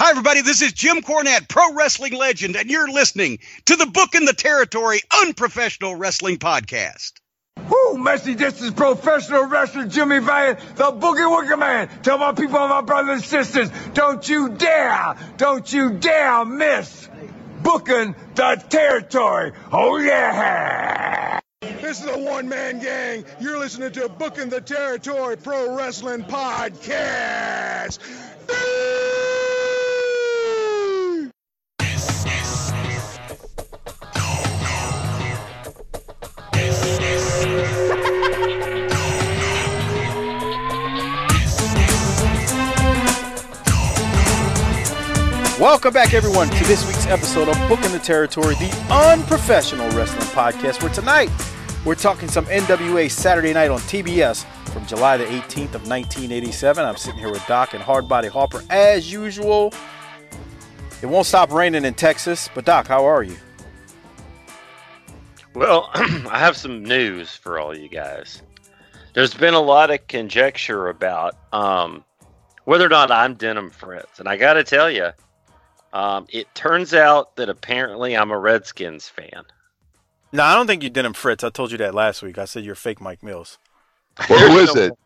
[0.00, 0.42] Hi, everybody.
[0.42, 5.00] This is Jim Cornette, pro wrestling legend, and you're listening to the Booking the Territory
[5.22, 7.14] Unprofessional Wrestling Podcast.
[7.68, 11.90] Whoo, Messi, this is professional wrestler Jimmy Valiant, the Boogie Woogie Man.
[12.04, 17.08] Tell my people, my brothers and sisters, don't you dare, don't you dare miss
[17.64, 19.50] booking the territory.
[19.72, 21.40] Oh, yeah.
[21.60, 23.24] This is a one man gang.
[23.40, 27.98] You're listening to Booking the Territory Pro Wrestling Podcast.
[45.68, 50.82] Welcome back, everyone, to this week's episode of Booking the Territory, the unprofessional wrestling podcast.
[50.82, 51.30] Where tonight
[51.84, 56.82] we're talking some NWA Saturday Night on TBS from July the 18th of 1987.
[56.82, 59.74] I'm sitting here with Doc and Hardbody Harper as usual.
[61.02, 63.36] It won't stop raining in Texas, but Doc, how are you?
[65.54, 68.40] Well, I have some news for all you guys.
[69.12, 72.06] There's been a lot of conjecture about um,
[72.64, 75.10] whether or not I'm Denim Fritz, and I got to tell you,
[75.92, 79.44] um, it turns out that apparently I'm a Redskins fan.
[80.32, 81.42] No, I don't think you did him, Fritz.
[81.42, 82.36] I told you that last week.
[82.38, 83.58] I said you're fake Mike Mills.
[84.28, 84.92] Well, who is it?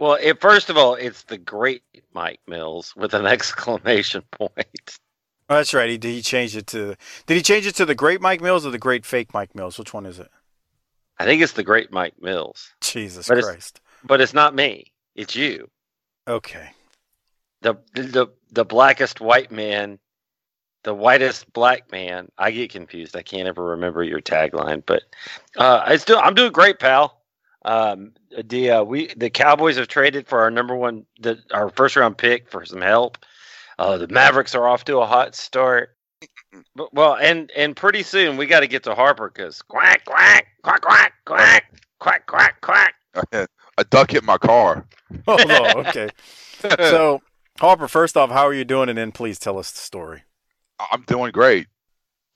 [0.00, 1.82] Well, it, first of all, it's the great
[2.14, 4.98] Mike Mills with an exclamation point.
[5.50, 5.90] Oh, that's right.
[5.90, 6.14] He did.
[6.14, 6.96] He changed it to.
[7.26, 9.78] Did he change it to the great Mike Mills or the great fake Mike Mills?
[9.78, 10.30] Which one is it?
[11.18, 12.72] I think it's the great Mike Mills.
[12.80, 13.80] Jesus But it's- Christ.
[14.02, 14.90] But it's not me.
[15.14, 15.68] It's you.
[16.26, 16.70] Okay.
[17.60, 19.98] The the the blackest white man,
[20.84, 22.28] the whitest black man.
[22.38, 23.16] I get confused.
[23.16, 25.02] I can't ever remember your tagline, but
[25.56, 27.20] uh, I still I'm doing great, pal.
[27.64, 28.12] Um,
[28.44, 32.18] the uh, we the Cowboys have traded for our number one, the our first round
[32.18, 33.18] pick for some help.
[33.78, 35.96] Uh, the Mavericks are off to a hot start.
[36.76, 40.46] But, well, and and pretty soon we got to get to Harper because quack quack
[40.62, 41.64] quack quack quack
[41.98, 42.94] quack quack quack.
[43.76, 44.86] A duck hit my car.
[45.26, 46.08] Oh, no, okay.
[46.78, 47.20] so,
[47.60, 48.88] Harper, first off, how are you doing?
[48.88, 50.22] And then please tell us the story.
[50.90, 51.68] I'm doing great.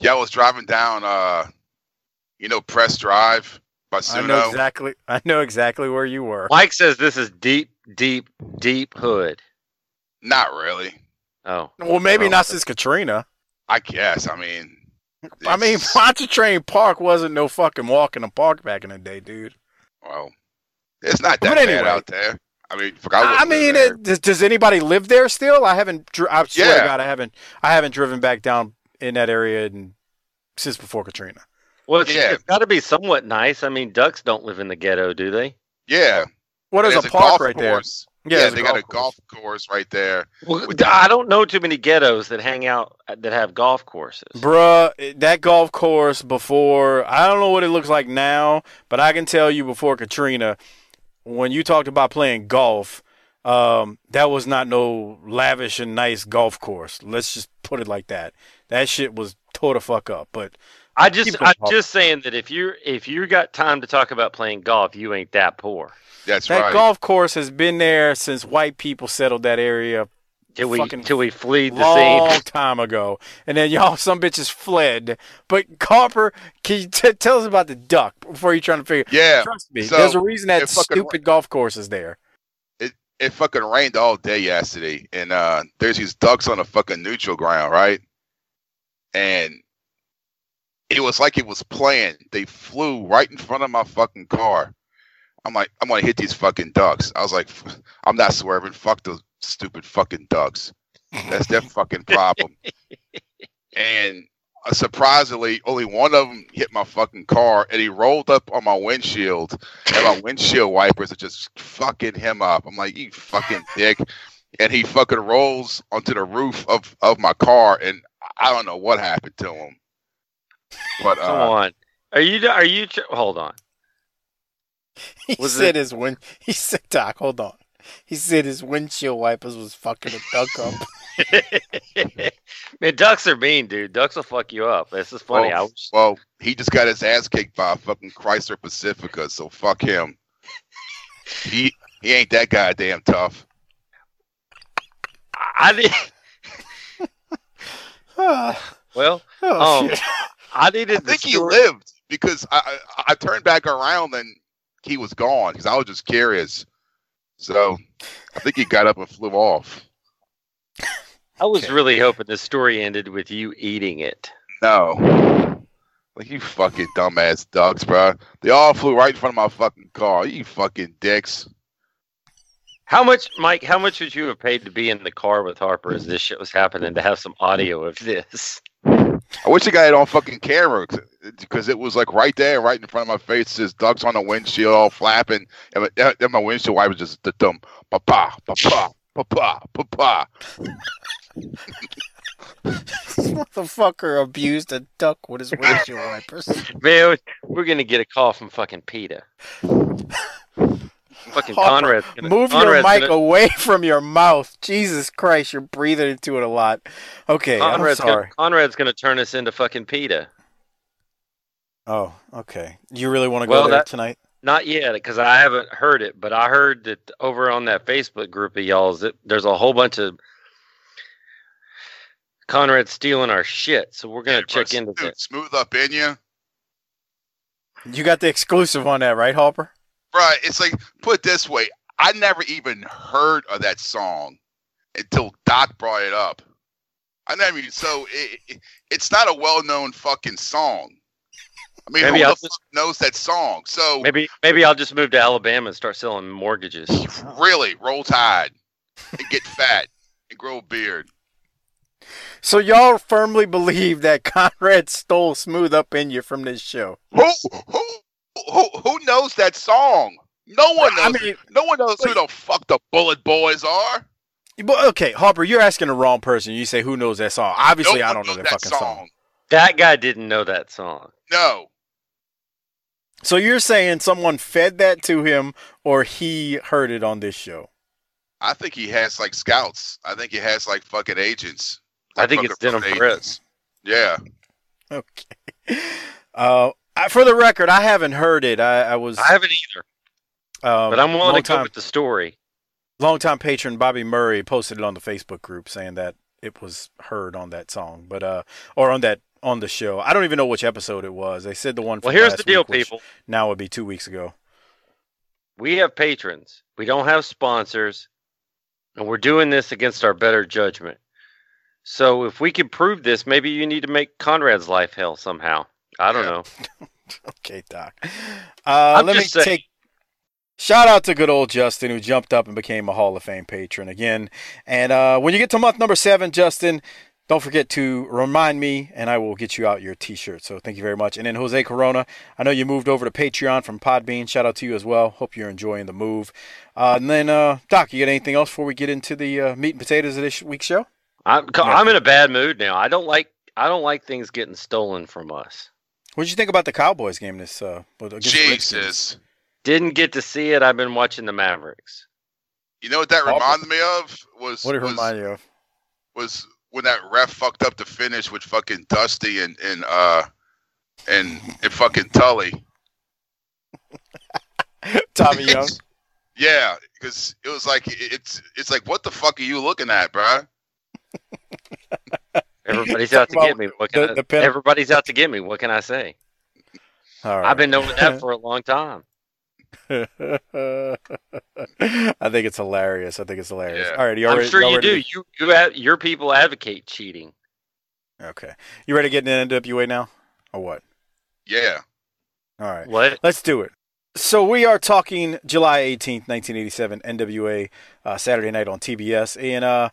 [0.01, 1.47] Yeah, I was driving down, uh,
[2.39, 4.95] you know, Press Drive by I know exactly.
[5.09, 6.47] I know exactly where you were.
[6.51, 8.29] Mike says this is deep, deep,
[8.61, 9.43] deep hood.
[10.23, 10.95] Not really.
[11.45, 12.29] Oh, Well, maybe Oh.
[12.29, 13.27] not since Katrina.
[13.69, 14.29] I guess.
[14.29, 14.77] I mean,
[15.47, 18.99] I mean, it's- Pontchartrain Park wasn't no fucking walk in the park back in the
[18.99, 19.55] day, dude.
[20.03, 20.31] well,
[21.03, 21.89] it's not that But bad anyway.
[21.89, 22.39] out there.
[22.71, 25.65] I mean, fuck, I, I, mean, it, does, does anybody live there still?
[25.65, 26.11] I haven't.
[26.31, 27.35] I swear to God, I haven't.
[27.63, 29.95] I haven't driven back down in that area in,
[30.57, 31.41] since before Katrina.
[31.87, 32.33] well, it's, Yeah.
[32.33, 33.63] it's got to be somewhat nice.
[33.63, 35.55] I mean, ducks don't live in the ghetto, do they?
[35.87, 36.25] yeah.
[36.71, 37.73] Well, there's There's a park golf right there.
[37.77, 37.81] Yeah,
[38.27, 40.27] Yeah, there's they got a golf course right there.
[40.47, 44.29] Well, I don't know too many ghettos that hang out that have golf courses.
[44.35, 49.15] Bruh, that golf course before, I don't know what it looks like now, but I
[49.15, 50.59] can tell you before Katrina,
[51.29, 53.03] when you talked about playing golf,
[53.45, 57.03] um, that was not no lavish and nice golf course.
[57.03, 58.35] Let's just put it like that.
[58.69, 60.29] That shit was tore the fuck up.
[60.33, 60.57] But
[60.97, 61.71] I just, I'm Paul.
[61.71, 65.15] just saying that if you if you got time to talk about playing golf, you
[65.15, 65.93] ain't that poor.
[66.27, 66.73] That's that right.
[66.73, 70.09] golf course has been there since white people settled that area
[70.59, 72.41] Till we Fucking till we fleed the long scene.
[72.43, 73.19] time ago.
[73.47, 75.17] And then y'all, some bitches fled.
[75.49, 76.33] But Copper,
[76.65, 79.05] can you t- tell us about the duck before you're trying to figure?
[79.13, 82.19] yeah, Trust me, so there's a reason that it fucking- stupid golf course is there.
[82.81, 87.03] it it fucking rained all day yesterday, and uh, there's these ducks on a fucking
[87.03, 88.01] neutral ground, right?
[89.15, 89.55] And
[90.91, 92.19] it was like it was planned.
[92.33, 94.75] They flew right in front of my fucking car.
[95.45, 97.13] I'm like, I'm gonna hit these fucking ducks.
[97.15, 97.49] I was like,
[98.05, 98.73] I'm not swerving.
[98.73, 100.73] Fuck those stupid fucking ducks.
[101.31, 102.57] That's their fucking problem.
[103.77, 104.25] And
[104.67, 108.65] uh, surprisingly, only one of them hit my fucking car, and he rolled up on
[108.65, 109.61] my windshield,
[109.95, 112.65] and my windshield wipers are just fucking him up.
[112.67, 113.99] I'm like, you fucking dick.
[114.59, 118.01] And he fucking rolls onto the roof of, of my car, and
[118.39, 119.77] I don't know what happened to him.
[121.03, 121.73] But Come uh, on,
[122.13, 122.87] are you are you?
[123.11, 123.55] Hold on.
[125.27, 126.17] He Was said it- his wind.
[126.41, 127.58] He said, "Doc, hold on."
[128.05, 130.75] He said his windshield wipers was fucking a duck up.
[132.81, 133.93] Man, ducks are mean, dude.
[133.93, 134.91] Ducks will fuck you up.
[134.91, 135.53] This is funny.
[135.53, 139.29] I well, wish, well, he just got his ass kicked by a fucking Chrysler Pacifica,
[139.29, 140.17] so fuck him.
[141.45, 143.47] He he ain't that goddamn tough.
[145.59, 145.93] I did.
[148.17, 149.91] oh Well, um!
[150.55, 150.97] I needed.
[150.97, 154.35] I the think he lived because I, I I turned back around and
[154.83, 156.65] he was gone because I was just curious.
[157.39, 157.77] So
[158.37, 159.85] I think he got up and flew off.
[161.41, 161.73] I was Okay.
[161.73, 164.31] really hoping the story ended with you eating it.
[164.61, 165.65] No.
[166.17, 168.15] Like you fucking dumbass ducks, bro.
[168.41, 170.27] They all flew right in front of my fucking car.
[170.27, 171.49] You fucking dicks.
[172.87, 173.63] How much, Mike?
[173.63, 176.21] How much would you have paid to be in the car with Harper as this
[176.23, 178.61] shit was happening to have some audio of this?
[179.45, 180.87] I wish the guy had on fucking camera
[181.39, 183.57] because it was like right there, right in front of my face.
[183.57, 185.47] His ducks on the windshield, all flapping.
[185.75, 187.61] And then my windshield wiper just the dumb
[187.91, 190.27] papa, papa, papa, papa.
[192.65, 196.49] this motherfucker abused a duck with his windshield wipers.
[196.81, 199.23] Man, we're gonna get a call from fucking PETA.
[201.33, 204.57] fucking Harper, Conrad's Move your mic gonna, away from your mouth.
[204.61, 206.81] Jesus Christ, you're breathing into it a lot.
[207.29, 208.13] Okay, I'm Conrad's sorry.
[208.25, 210.29] gonna, Conrad's gonna turn us into fucking PETA.
[211.87, 212.79] Oh, okay.
[212.93, 214.19] You really want to go Well, there that- tonight?
[214.41, 218.31] Not yet, because I haven't heard it, but I heard that over on that Facebook
[218.31, 220.17] group of y'all's, that there's a whole bunch of
[222.47, 223.95] Conrad stealing our shit.
[223.95, 225.21] So we're gonna check into Dude, that.
[225.21, 226.17] Smooth up in you,
[227.93, 229.73] You got the exclusive on that, right, Harper?
[230.13, 230.29] Bro.
[230.43, 231.69] It's like put it this way.
[231.99, 234.39] I never even heard of that song
[234.97, 236.43] until Doc brought it up.
[237.27, 238.61] I never even so it, it,
[238.91, 240.95] it's not a well-known fucking song.
[241.87, 243.63] I mean, Maybe who I'll the fuck knows that song?
[243.67, 246.91] So Maybe maybe I'll just move to Alabama and start selling mortgages.
[247.39, 248.51] really, roll tide
[249.19, 249.89] and get fat
[250.31, 251.09] and grow a beard.
[252.41, 254.25] So y'all firmly believe that
[254.61, 256.99] Conrad stole "Smooth Up in You" from this show?
[257.15, 257.25] Who
[257.69, 257.85] who
[258.53, 260.17] who who knows that song?
[260.47, 261.23] No one I knows.
[261.23, 264.07] mean, no one knows who the fuck the BulletBoys are.
[264.65, 266.55] but okay, Harper, you're asking the wrong person.
[266.55, 267.55] You say who knows that song?
[267.57, 269.09] Obviously, no I don't know knows that fucking song.
[269.51, 271.11] That guy didn't know that song.
[271.31, 271.67] No,
[273.23, 275.55] So you're saying someone fed that to him,
[275.85, 277.71] or he heard it on this show?
[278.41, 279.99] I think he has like scouts.
[280.05, 281.81] I think he has like fucking agents.
[282.17, 283.15] I think fucking it's Denim fucking Fritz.
[283.15, 283.41] agents.
[283.85, 284.17] Yeah,
[284.91, 285.81] Okay.
[286.35, 288.61] Uh, I- for the record, I haven't heard it.
[288.61, 291.81] I, I was, I haven't either, um, but I'm willing to go long-time- with the
[291.83, 292.37] story.
[293.01, 297.35] longtime patron Bobby Murray posted it on the Facebook group saying that it was heard
[297.37, 298.43] on that song, but uh,
[298.77, 300.01] or on that on the show.
[300.01, 301.45] I don't even know which episode it was.
[301.45, 302.01] They said the one.
[302.03, 303.01] Well, here's last the deal, week, people.
[303.27, 304.35] Now would be two weeks ago.
[305.57, 306.63] We have patrons.
[306.77, 308.09] We don't have sponsors,
[308.97, 310.99] and we're doing this against our better judgment.
[311.85, 315.67] So if we can prove this, maybe you need to make Conrad's life hell somehow.
[315.99, 316.31] I don't Yeah.
[316.31, 316.45] know.
[317.29, 317.95] Okay, Doc.
[318.67, 319.45] Uh, let me saying.
[319.45, 319.65] take.
[320.59, 323.45] Shout out to good old Justin who jumped up and became a Hall of Fame
[323.47, 324.29] patron again.
[324.67, 326.83] And uh, when you get to month number seven, Justin,
[327.29, 330.43] don't forget to remind me, and I will get you out your T-shirt.
[330.45, 331.17] So thank you very much.
[331.17, 332.05] And then Jose Corona,
[332.37, 334.29] I know you moved over to Patreon from Podbean.
[334.29, 335.11] Shout out to you as well.
[335.11, 336.33] Hope you're enjoying the move.
[336.77, 339.57] Uh, and then uh, Doc, you got anything else before we get into the uh,
[339.57, 340.87] meat and potatoes of this week's show?
[341.25, 342.77] I'm I'm in a bad mood now.
[342.77, 345.71] I don't like I don't like things getting stolen from us.
[346.19, 347.63] What did you think about the Cowboys game this?
[347.63, 348.85] Uh, with- against the Redskins?
[348.87, 349.17] Jesus.
[349.63, 350.65] Didn't get to see it.
[350.65, 352.09] I've been watching the Mavericks.
[352.83, 355.43] You know what that reminded me of was What did it was, remind you of?
[356.17, 360.25] was when that ref fucked up the finish with fucking Dusty and and uh
[361.07, 362.65] and and fucking Tully.
[365.15, 365.69] Tommy Young.
[366.37, 370.13] Yeah, because it was like it's it's like what the fuck are you looking at,
[370.13, 370.49] bruh?
[372.69, 373.67] Everybody's out to Talking get me.
[373.79, 375.41] What can the- I, the pen- everybody's out to get me.
[375.41, 376.15] What can I say?
[377.25, 377.51] All right.
[377.51, 379.03] I've been knowing that for a long time.
[379.91, 380.97] I
[382.31, 383.21] think it's hilarious.
[383.21, 383.89] I think it's hilarious.
[383.91, 383.97] Yeah.
[383.97, 385.09] All right, you I'm sure y'all you ready do.
[385.13, 387.33] You you ad- your people advocate cheating.
[388.23, 388.53] okay,
[388.87, 390.09] you ready to get into NWA now,
[390.53, 390.83] or what?
[391.47, 391.79] Yeah.
[392.61, 393.19] All right, What?
[393.23, 393.71] let's do it.
[394.17, 397.69] So we are talking July 18th, 1987, NWA
[398.05, 399.91] uh, Saturday night on TBS, and uh,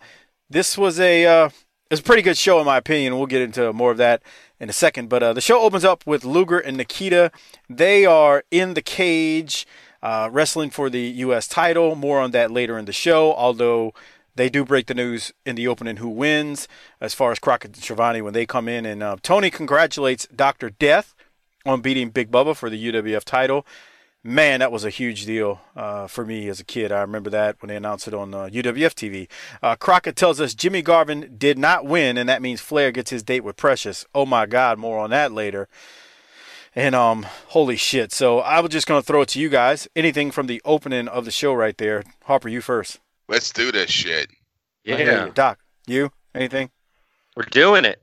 [0.49, 1.49] this was a uh,
[1.95, 3.17] it was a pretty good show in my opinion.
[3.17, 4.21] We'll get into more of that
[4.59, 7.31] in a second, but uh, the show opens up with Luger and Nikita.
[7.69, 9.65] They are in the cage
[10.03, 11.47] uh, wrestling for the U.S.
[11.47, 11.95] title.
[11.95, 13.93] More on that later in the show, although.
[14.37, 16.67] They do break the news in the opening who wins
[16.99, 18.85] as far as Crockett and Schiavone when they come in.
[18.85, 20.71] And uh, Tony congratulates Dr.
[20.71, 21.15] Death
[21.65, 23.65] on beating Big Bubba for the UWF title.
[24.27, 26.91] Man, that was a huge deal uh, for me as a kid.
[26.91, 29.27] I remember that when they announced it on uh, UWF TV.
[29.61, 33.21] Uh, Crockett tells us Jimmy Garvin did not win, and that means Flair gets his
[33.21, 34.03] date with Precious.
[34.15, 35.67] Oh my God, more on that later.
[36.73, 38.11] And um, holy shit!
[38.11, 39.87] So I was just gonna throw it to you guys.
[39.95, 42.49] Anything from the opening of the show right there, Harper?
[42.49, 42.99] You first.
[43.29, 44.31] Let's do this shit.
[44.87, 45.31] I hear Yeah, you.
[45.33, 45.59] Doc.
[45.85, 46.71] You anything?
[47.37, 48.01] we're doing it.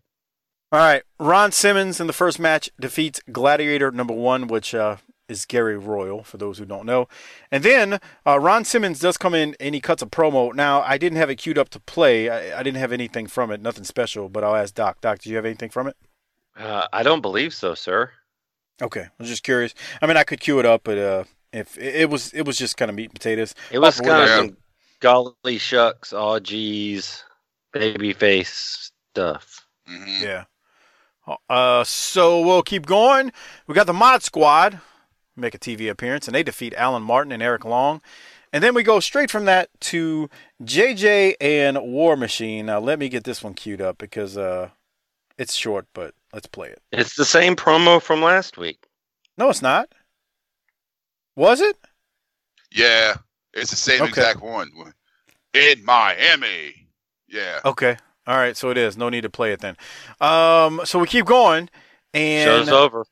[0.71, 4.97] All right, Ron Simmons in the first match defeats Gladiator number one, which uh,
[5.29, 7.09] is Gary Royal, for those who don't know.
[7.50, 10.55] And then uh, Ron Simmons does come in and he cuts a promo.
[10.55, 12.29] Now, I didn't have it queued up to play.
[12.29, 15.00] I, I didn't have anything from it, nothing special, but I'll ask Doc.
[15.00, 15.97] Doc, do you have anything from it?
[16.57, 18.11] Uh, I don't believe so, sir.
[18.81, 19.75] Okay, I was just curious.
[20.00, 22.59] I mean, I could cue it up, but uh, if it, it was, it was
[22.59, 23.55] just kind of meat and potatoes.
[23.71, 24.57] It was Harper, kind of some
[25.00, 27.25] golly shucks, oh geez,
[27.73, 29.67] baby face stuff.
[29.88, 30.21] Mhm.
[30.21, 30.45] Yeah.
[31.49, 33.33] Uh, so we'll keep going.
[33.67, 34.81] We got the Mod Squad
[35.36, 38.00] make a TV appearance, and they defeat Alan Martin and Eric Long.
[38.52, 40.28] And then we go straight from that to
[40.62, 42.66] JJ and War Machine.
[42.66, 44.68] Now let me get this one queued up because uh,
[45.38, 46.82] it's short, but let's play it.
[46.92, 48.86] It's the same promo from last week.
[49.38, 49.88] No, it's not.
[51.34, 51.76] Was it?
[52.70, 53.14] Yeah,
[53.54, 54.10] it's the same Okay.
[54.10, 54.70] exact one.
[55.54, 56.88] In Miami.
[57.28, 57.60] Yeah.
[57.64, 57.96] Okay.
[58.26, 58.56] All right.
[58.56, 58.96] So it is.
[58.96, 59.76] No need to play it then.
[60.20, 60.82] Um.
[60.84, 61.70] So we keep going,
[62.12, 63.06] and Show's over.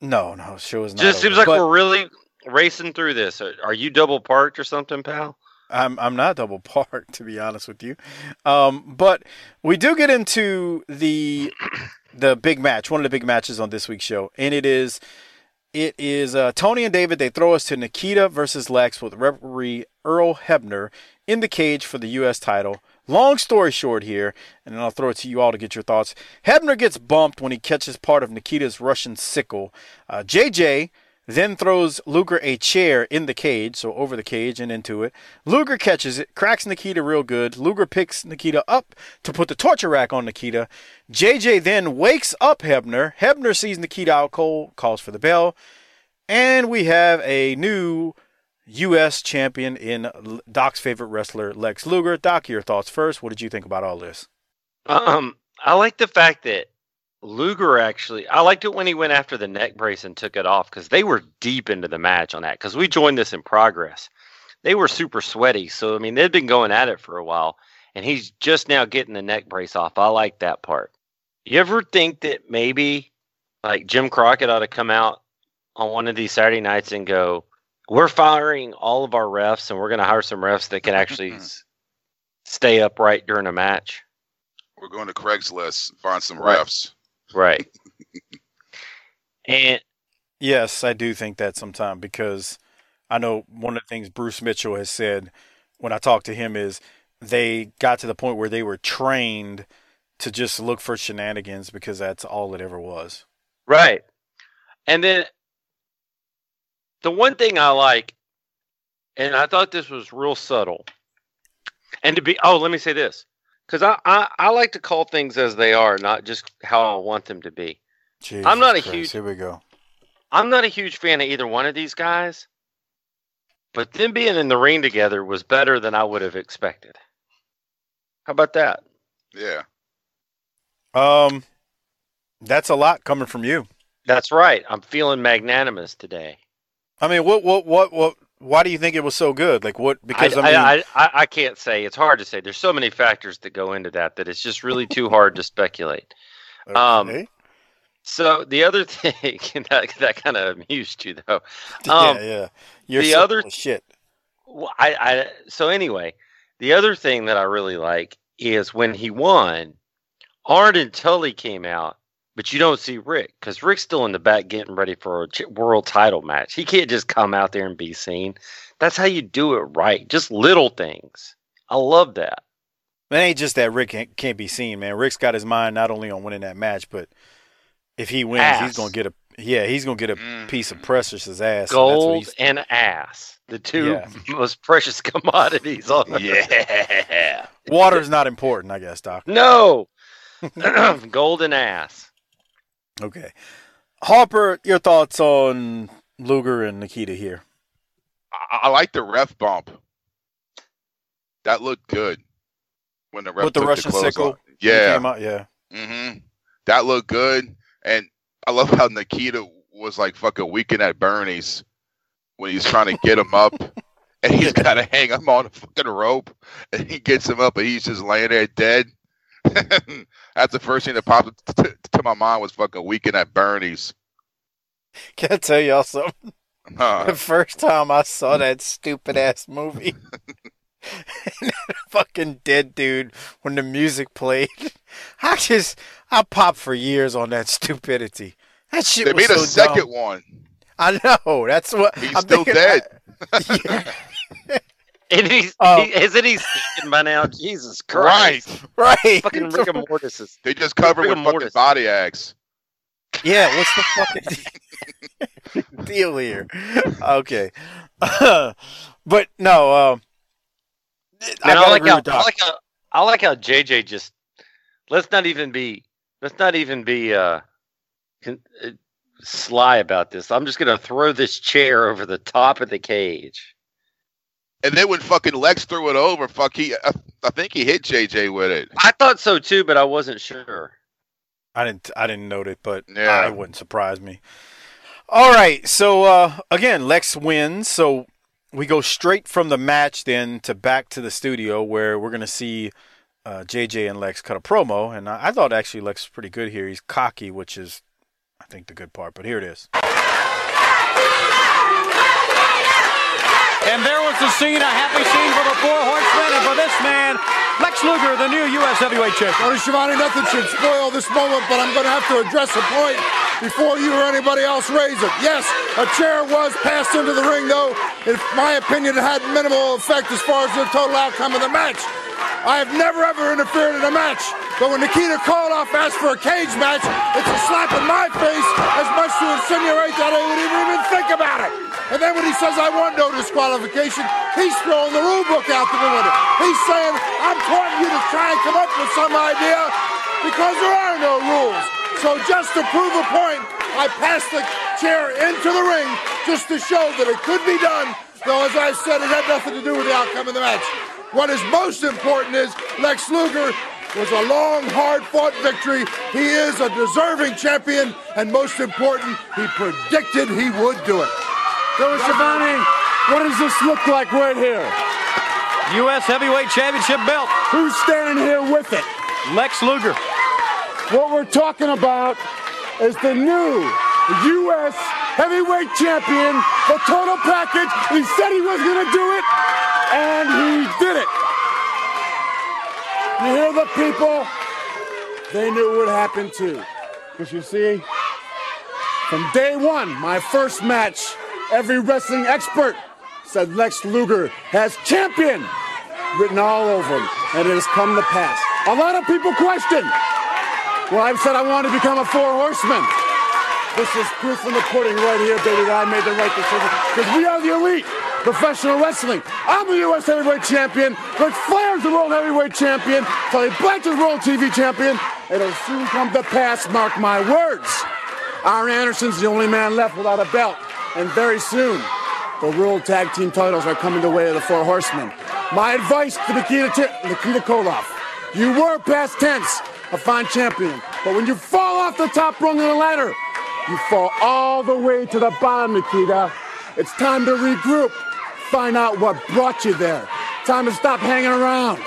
[0.00, 1.02] No, no, show is not.
[1.02, 2.08] Just seems like But- we're really
[2.46, 3.40] racing through this.
[3.40, 5.36] Are, are you double parked or something, pal?
[5.68, 7.96] I'm I'm not double parked to be honest with you,
[8.44, 9.24] um, but
[9.62, 11.52] we do get into the
[12.14, 15.00] the big match, one of the big matches on this week's show, and it is
[15.72, 17.18] it is uh, Tony and David.
[17.18, 20.90] They throw us to Nikita versus Lex with referee Earl Hebner
[21.26, 22.38] in the cage for the U.S.
[22.38, 22.76] title.
[23.08, 24.34] Long story short here,
[24.64, 26.14] and then I'll throw it to you all to get your thoughts.
[26.44, 29.72] Hebner gets bumped when he catches part of Nikita's Russian sickle.
[30.08, 30.90] Uh, JJ
[31.26, 35.12] then throws Luger a chair in the cage, so over the cage and into it.
[35.44, 37.56] Luger catches it, cracks Nikita real good.
[37.56, 40.68] Luger picks Nikita up to put the torture rack on Nikita.
[41.10, 43.14] JJ then wakes up Hebner.
[43.20, 45.56] Hebner sees Nikita out cold, calls for the bell,
[46.28, 48.14] and we have a new
[48.66, 49.22] U.S.
[49.22, 50.10] champion in
[50.50, 52.16] Doc's favorite wrestler, Lex Luger.
[52.16, 53.22] Doc, your thoughts first.
[53.22, 54.28] What did you think about all this?
[54.86, 56.66] Um, I like the fact that
[57.22, 58.26] Luger actually.
[58.28, 60.88] I liked it when he went after the neck brace and took it off because
[60.88, 62.58] they were deep into the match on that.
[62.58, 64.08] Because we joined this in progress.
[64.62, 67.56] They were super sweaty, so I mean they'd been going at it for a while,
[67.94, 69.98] and he's just now getting the neck brace off.
[69.98, 70.92] I like that part.
[71.44, 73.12] You ever think that maybe
[73.62, 75.22] like Jim Crockett ought to come out
[75.76, 77.44] on one of these Saturday nights and go,
[77.88, 80.94] "We're firing all of our refs, and we're going to hire some refs that can
[80.94, 81.64] actually s-
[82.44, 84.02] stay upright during a match."
[84.80, 86.58] We're going to Craigslist, find some Right.
[86.58, 86.92] refs.
[87.34, 87.66] Right.
[89.48, 89.80] and
[90.38, 92.58] Yes, I do think that sometime because
[93.08, 95.30] I know one of the things Bruce Mitchell has said
[95.78, 96.78] when I talked to him is
[97.22, 99.64] they got to the point where they were trained
[100.18, 103.24] to just look for shenanigans because that's all it ever was.
[103.66, 104.02] right.
[104.86, 105.24] And then
[107.06, 108.16] the one thing I like,
[109.16, 110.84] and I thought this was real subtle,
[112.02, 113.24] and to be oh, let me say this.
[113.64, 117.00] Because I, I, I like to call things as they are, not just how I
[117.00, 117.80] want them to be.
[118.32, 119.60] I'm not a Christ, huge- Here we go.
[120.32, 122.48] I'm not a huge fan of either one of these guys,
[123.72, 126.96] but them being in the ring together was better than I would have expected.
[128.24, 128.82] How about that?
[129.32, 129.62] Yeah.
[130.92, 131.44] Um,
[132.40, 133.66] that's a lot coming from you.
[134.06, 134.64] That's right.
[134.68, 136.38] I'm feeling magnanimous today.
[137.00, 138.14] I mean, what, what, what, what?
[138.38, 139.64] Why do you think it was so good?
[139.64, 140.06] Like, what?
[140.06, 141.84] Because I, I, mean, I, I, I can't say.
[141.84, 142.40] It's hard to say.
[142.40, 145.42] There's so many factors that go into that that it's just really too hard to
[145.42, 146.12] speculate.
[146.74, 147.28] um, okay.
[148.02, 149.38] So the other thing
[149.70, 151.40] that that kind of amused you though.
[151.88, 152.48] Um, yeah, yeah.
[152.86, 153.84] You're the so other- shit.
[154.46, 156.14] Well, I, I so anyway,
[156.58, 159.74] the other thing that I really like is when he won,
[160.44, 161.96] Arn and Tully came out,
[162.36, 165.28] but you don't see Rick because Rick's still in the back getting ready for a
[165.28, 166.54] ch- world title match.
[166.54, 168.34] He can't just come out there and be seen.
[168.78, 170.06] That's how you do it right.
[170.08, 171.34] Just little things.
[171.68, 172.44] I love that.
[173.10, 174.94] It ain't just that Rick can't, can't be seen, man.
[174.94, 177.08] Rick's got his mind not only on winning that match, but
[177.96, 180.48] if he wins, he's gonna get a yeah, he's gonna get a Mm.
[180.48, 181.44] piece of Precious's ass.
[181.44, 184.08] and that's Gold he's- and ass, the two Yeah.
[184.28, 186.20] most precious commodities on earth.
[186.22, 187.46] Yeah.
[187.68, 189.26] Water's not important, I guess, Doc.
[189.28, 189.88] No,
[191.10, 192.05] golden ass.
[193.02, 193.30] Okay,
[194.02, 197.42] Harper, your thoughts on Luger and Nikita here?
[198.32, 199.70] I, I like the ref bump.
[201.44, 202.20] That looked good
[203.10, 204.38] when the ref With the Russian clothes sickle?
[204.60, 204.94] Yeah.
[204.94, 205.44] Came out- yeah.
[205.72, 206.18] hmm
[206.64, 208.06] That looked good, and
[208.46, 211.62] I love how Nikita was like fucking weekend at Bernie's
[212.38, 213.52] when he's trying to get him up,
[214.22, 216.34] and he's got to hang him on a fucking rope,
[216.72, 218.86] and he gets him up, and he's just laying there dead.
[220.36, 223.92] That's the first thing that popped to, to my mind was fucking weekend at Bernie's.
[225.16, 226.32] Can I tell y'all something?
[226.76, 227.04] Huh.
[227.06, 229.94] The first time I saw that stupid ass movie,
[230.82, 231.00] and
[231.40, 233.12] that fucking dead dude
[233.42, 234.48] when the music played,
[235.22, 235.78] I just
[236.10, 238.34] I popped for years on that stupidity.
[238.72, 239.92] That shit They was made a second dumb.
[239.92, 240.22] one.
[240.78, 241.46] I know.
[241.46, 242.82] That's what He's I'm still thinking- dead.
[244.48, 244.58] Yeah,
[245.10, 245.82] And he's, Oh.
[245.82, 247.26] he, isn't he stinking by now?
[247.26, 248.64] Jesus Christ.
[248.76, 249.02] Right.
[249.04, 249.22] right.
[249.22, 250.38] Fucking rigor mortis is.
[250.42, 252.34] They just covered Rigor with fucking body axe.
[253.24, 253.84] Yeah, what's the
[255.54, 256.46] fucking deal here?
[257.00, 257.50] Okay,
[259.06, 259.92] but no.
[259.92, 260.02] Um,
[261.42, 262.54] I Man, I, gotta like how I like how
[262.92, 264.12] I like how JJ just
[264.90, 265.82] let's not even be
[266.20, 267.40] let's not even be uh,
[268.22, 268.70] con, uh
[269.22, 270.30] sly about this.
[270.30, 273.55] I'm just gonna throw this chair over the top of the cage.
[274.62, 276.90] And then when fucking Lex threw it over, fuck he, I,
[277.22, 278.68] I think he hit JJ with it.
[278.78, 280.72] I thought so too, but I wasn't sure.
[281.54, 281.90] I didn't.
[281.96, 283.26] I didn't note it, but Yeah.
[283.26, 284.20] it wouldn't surprise me.
[285.08, 287.68] All right, so uh, again, Lex wins.
[287.68, 288.06] So
[288.52, 292.26] we go straight from the match then to back to the studio where we're gonna
[292.26, 292.72] see
[293.24, 296.30] uh, JJ and Lex cut a promo, and I, I thought actually Lex was pretty
[296.30, 296.66] good here.
[296.68, 297.82] He's cocky, which is
[298.40, 299.14] I think the good part.
[299.14, 299.68] But here it is.
[303.66, 306.70] And there was the scene, a happy scene for the four horsemen and for this
[306.86, 307.18] man,
[307.58, 308.78] Lex Luger, the new U.S.
[308.78, 309.42] heavyweight champion.
[309.42, 312.62] Tony Schiavone, nothing should spoil this moment, but I'm going to have to address a
[312.78, 312.94] point
[313.42, 315.14] before you or anybody else raise it.
[315.18, 315.42] Yes,
[315.74, 317.74] a chair was passed into the ring, though.
[318.06, 321.50] In my opinion, it had minimal effect as far as the total outcome of the
[321.50, 321.82] match.
[322.46, 324.22] I have never ever interfered in a match,
[324.62, 326.78] but when Nikita Koloff asked for a cage match,
[327.18, 328.48] it's a slap in my face
[328.78, 331.50] as much to insinuate that I would even, think about it.
[331.90, 334.06] And then when he says I want no disqualification,
[334.38, 336.14] he's throwing the rule book out the window.
[336.38, 339.60] He's saying I'm taunting you to try and come up with some idea
[340.22, 341.64] because there are no rules.
[341.98, 343.42] So just to prove a point,
[343.74, 344.46] I passed the
[344.78, 345.88] chair into the ring
[346.30, 347.90] just to show that it could be done.
[348.22, 350.62] Though, as I said, it had nothing to do with the outcome of the match.
[351.12, 353.52] What is most important is Lex Luger
[353.94, 355.86] was a long, hard-fought victory.
[356.12, 361.12] He is a deserving champion, and most important, he predicted he would do it.
[361.78, 362.58] Billy Schiavone,
[363.08, 364.66] what does this look like right here?
[365.82, 366.04] U.S.
[366.04, 368.84] heavyweight championship belt, Who's standing here with it?
[369.34, 369.94] Lex Luger.
[370.90, 372.16] What we're talking about
[372.82, 375.05] is the new U.S.
[375.16, 376.36] heavyweight champion,
[376.68, 377.72] the total package.
[377.88, 379.24] He said he was going to do it,
[379.96, 381.10] and he did it.
[383.24, 384.26] You hear the people?
[385.32, 386.62] They knew what would happen too.
[387.12, 387.82] Because you see,
[389.08, 391.16] from day one, my first match,
[391.50, 392.76] every wrestling expert
[393.24, 395.42] said Lex Luger has champion
[396.20, 398.38] written all over him, and it has come to pass.
[398.68, 399.82] A lot of people question.
[400.92, 403.05] Well, I've said I want to become a four horseman.
[403.76, 406.68] This is proof in the pudding right here, baby, that I made the right decision.
[406.96, 407.84] Because we are the elite
[408.24, 409.22] professional wrestling.
[409.46, 410.06] I'm the U.S.
[410.06, 410.96] heavyweight champion.
[411.20, 413.04] Ric Flair's the world heavyweight champion.
[413.30, 414.98] Tully Blanchard's world TV champion.
[415.30, 417.68] It'll soon come to pass, mark my words.
[418.44, 420.56] Arn Anderson's the only man left without a belt.
[420.96, 421.80] And very soon,
[422.40, 425.12] the World Tag Team titles are coming the way of the Four Horsemen.
[425.52, 427.84] My advice to Nikita, Ti- Nikita Koloff,
[428.34, 429.60] you were past tense,
[429.92, 430.80] a fine champion.
[431.04, 433.12] But when you fall off the top rung of the ladder,
[433.68, 436.32] you fall all the way to the bottom, Nikita.
[436.76, 437.90] It's time to regroup.
[438.50, 440.08] Find out what brought you there.
[440.44, 441.82] Time to stop hanging around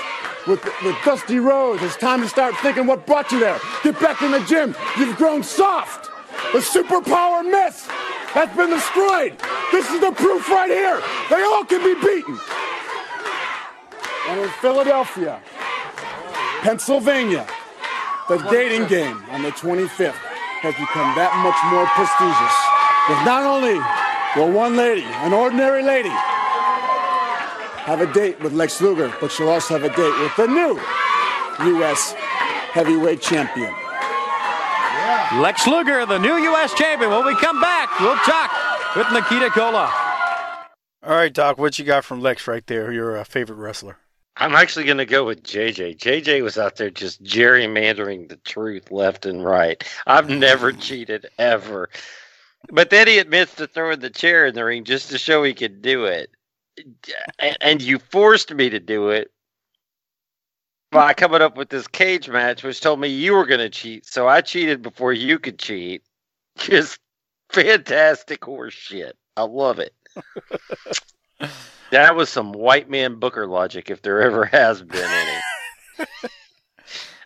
[0.45, 1.81] with, with Dusty Rhodes.
[1.81, 3.59] It's time to start thinking what brought you there.
[3.83, 4.75] Get back in the gym.
[4.97, 6.09] You've grown soft.
[6.51, 7.87] The superpower myth
[8.33, 9.37] has been destroyed.
[9.71, 11.01] This is the proof right here.
[11.29, 12.37] They all can be beaten.
[14.27, 15.39] And in Philadelphia,
[16.61, 17.47] Pennsylvania,
[18.27, 20.28] the dating game on the 25th
[20.61, 22.55] has become that much more prestigious.
[23.07, 23.79] Because not only
[24.35, 26.13] will one lady, an ordinary lady,
[27.87, 30.79] have a date with Lex Luger, but she'll also have a date with the new
[31.77, 32.13] U.S.
[32.71, 33.73] heavyweight champion.
[35.41, 36.73] Lex Luger, the new U.S.
[36.73, 37.09] champion.
[37.11, 38.51] When we come back, we'll talk
[38.95, 39.93] with Nikita Koloff.
[41.01, 42.91] All right, Doc, what you got from Lex right there?
[42.91, 43.97] Your uh, favorite wrestler.
[44.39, 45.97] I'm actually going to go with JJ.
[45.97, 49.83] JJ was out there just gerrymandering the truth left and right.
[50.07, 51.89] I've never cheated ever.
[52.71, 55.53] But then he admits to throwing the chair in the ring just to show he
[55.53, 56.31] could do it.
[57.59, 59.31] And- you forced me to do it
[60.91, 64.05] by coming up with this cage match, which told me you were going to cheat.
[64.05, 66.01] So I cheated before you could cheat.
[66.57, 66.97] Just
[67.49, 69.17] fantastic horse shit.
[69.35, 69.93] I love it.
[71.91, 76.07] That was some white man Booker logic, if there ever has been any.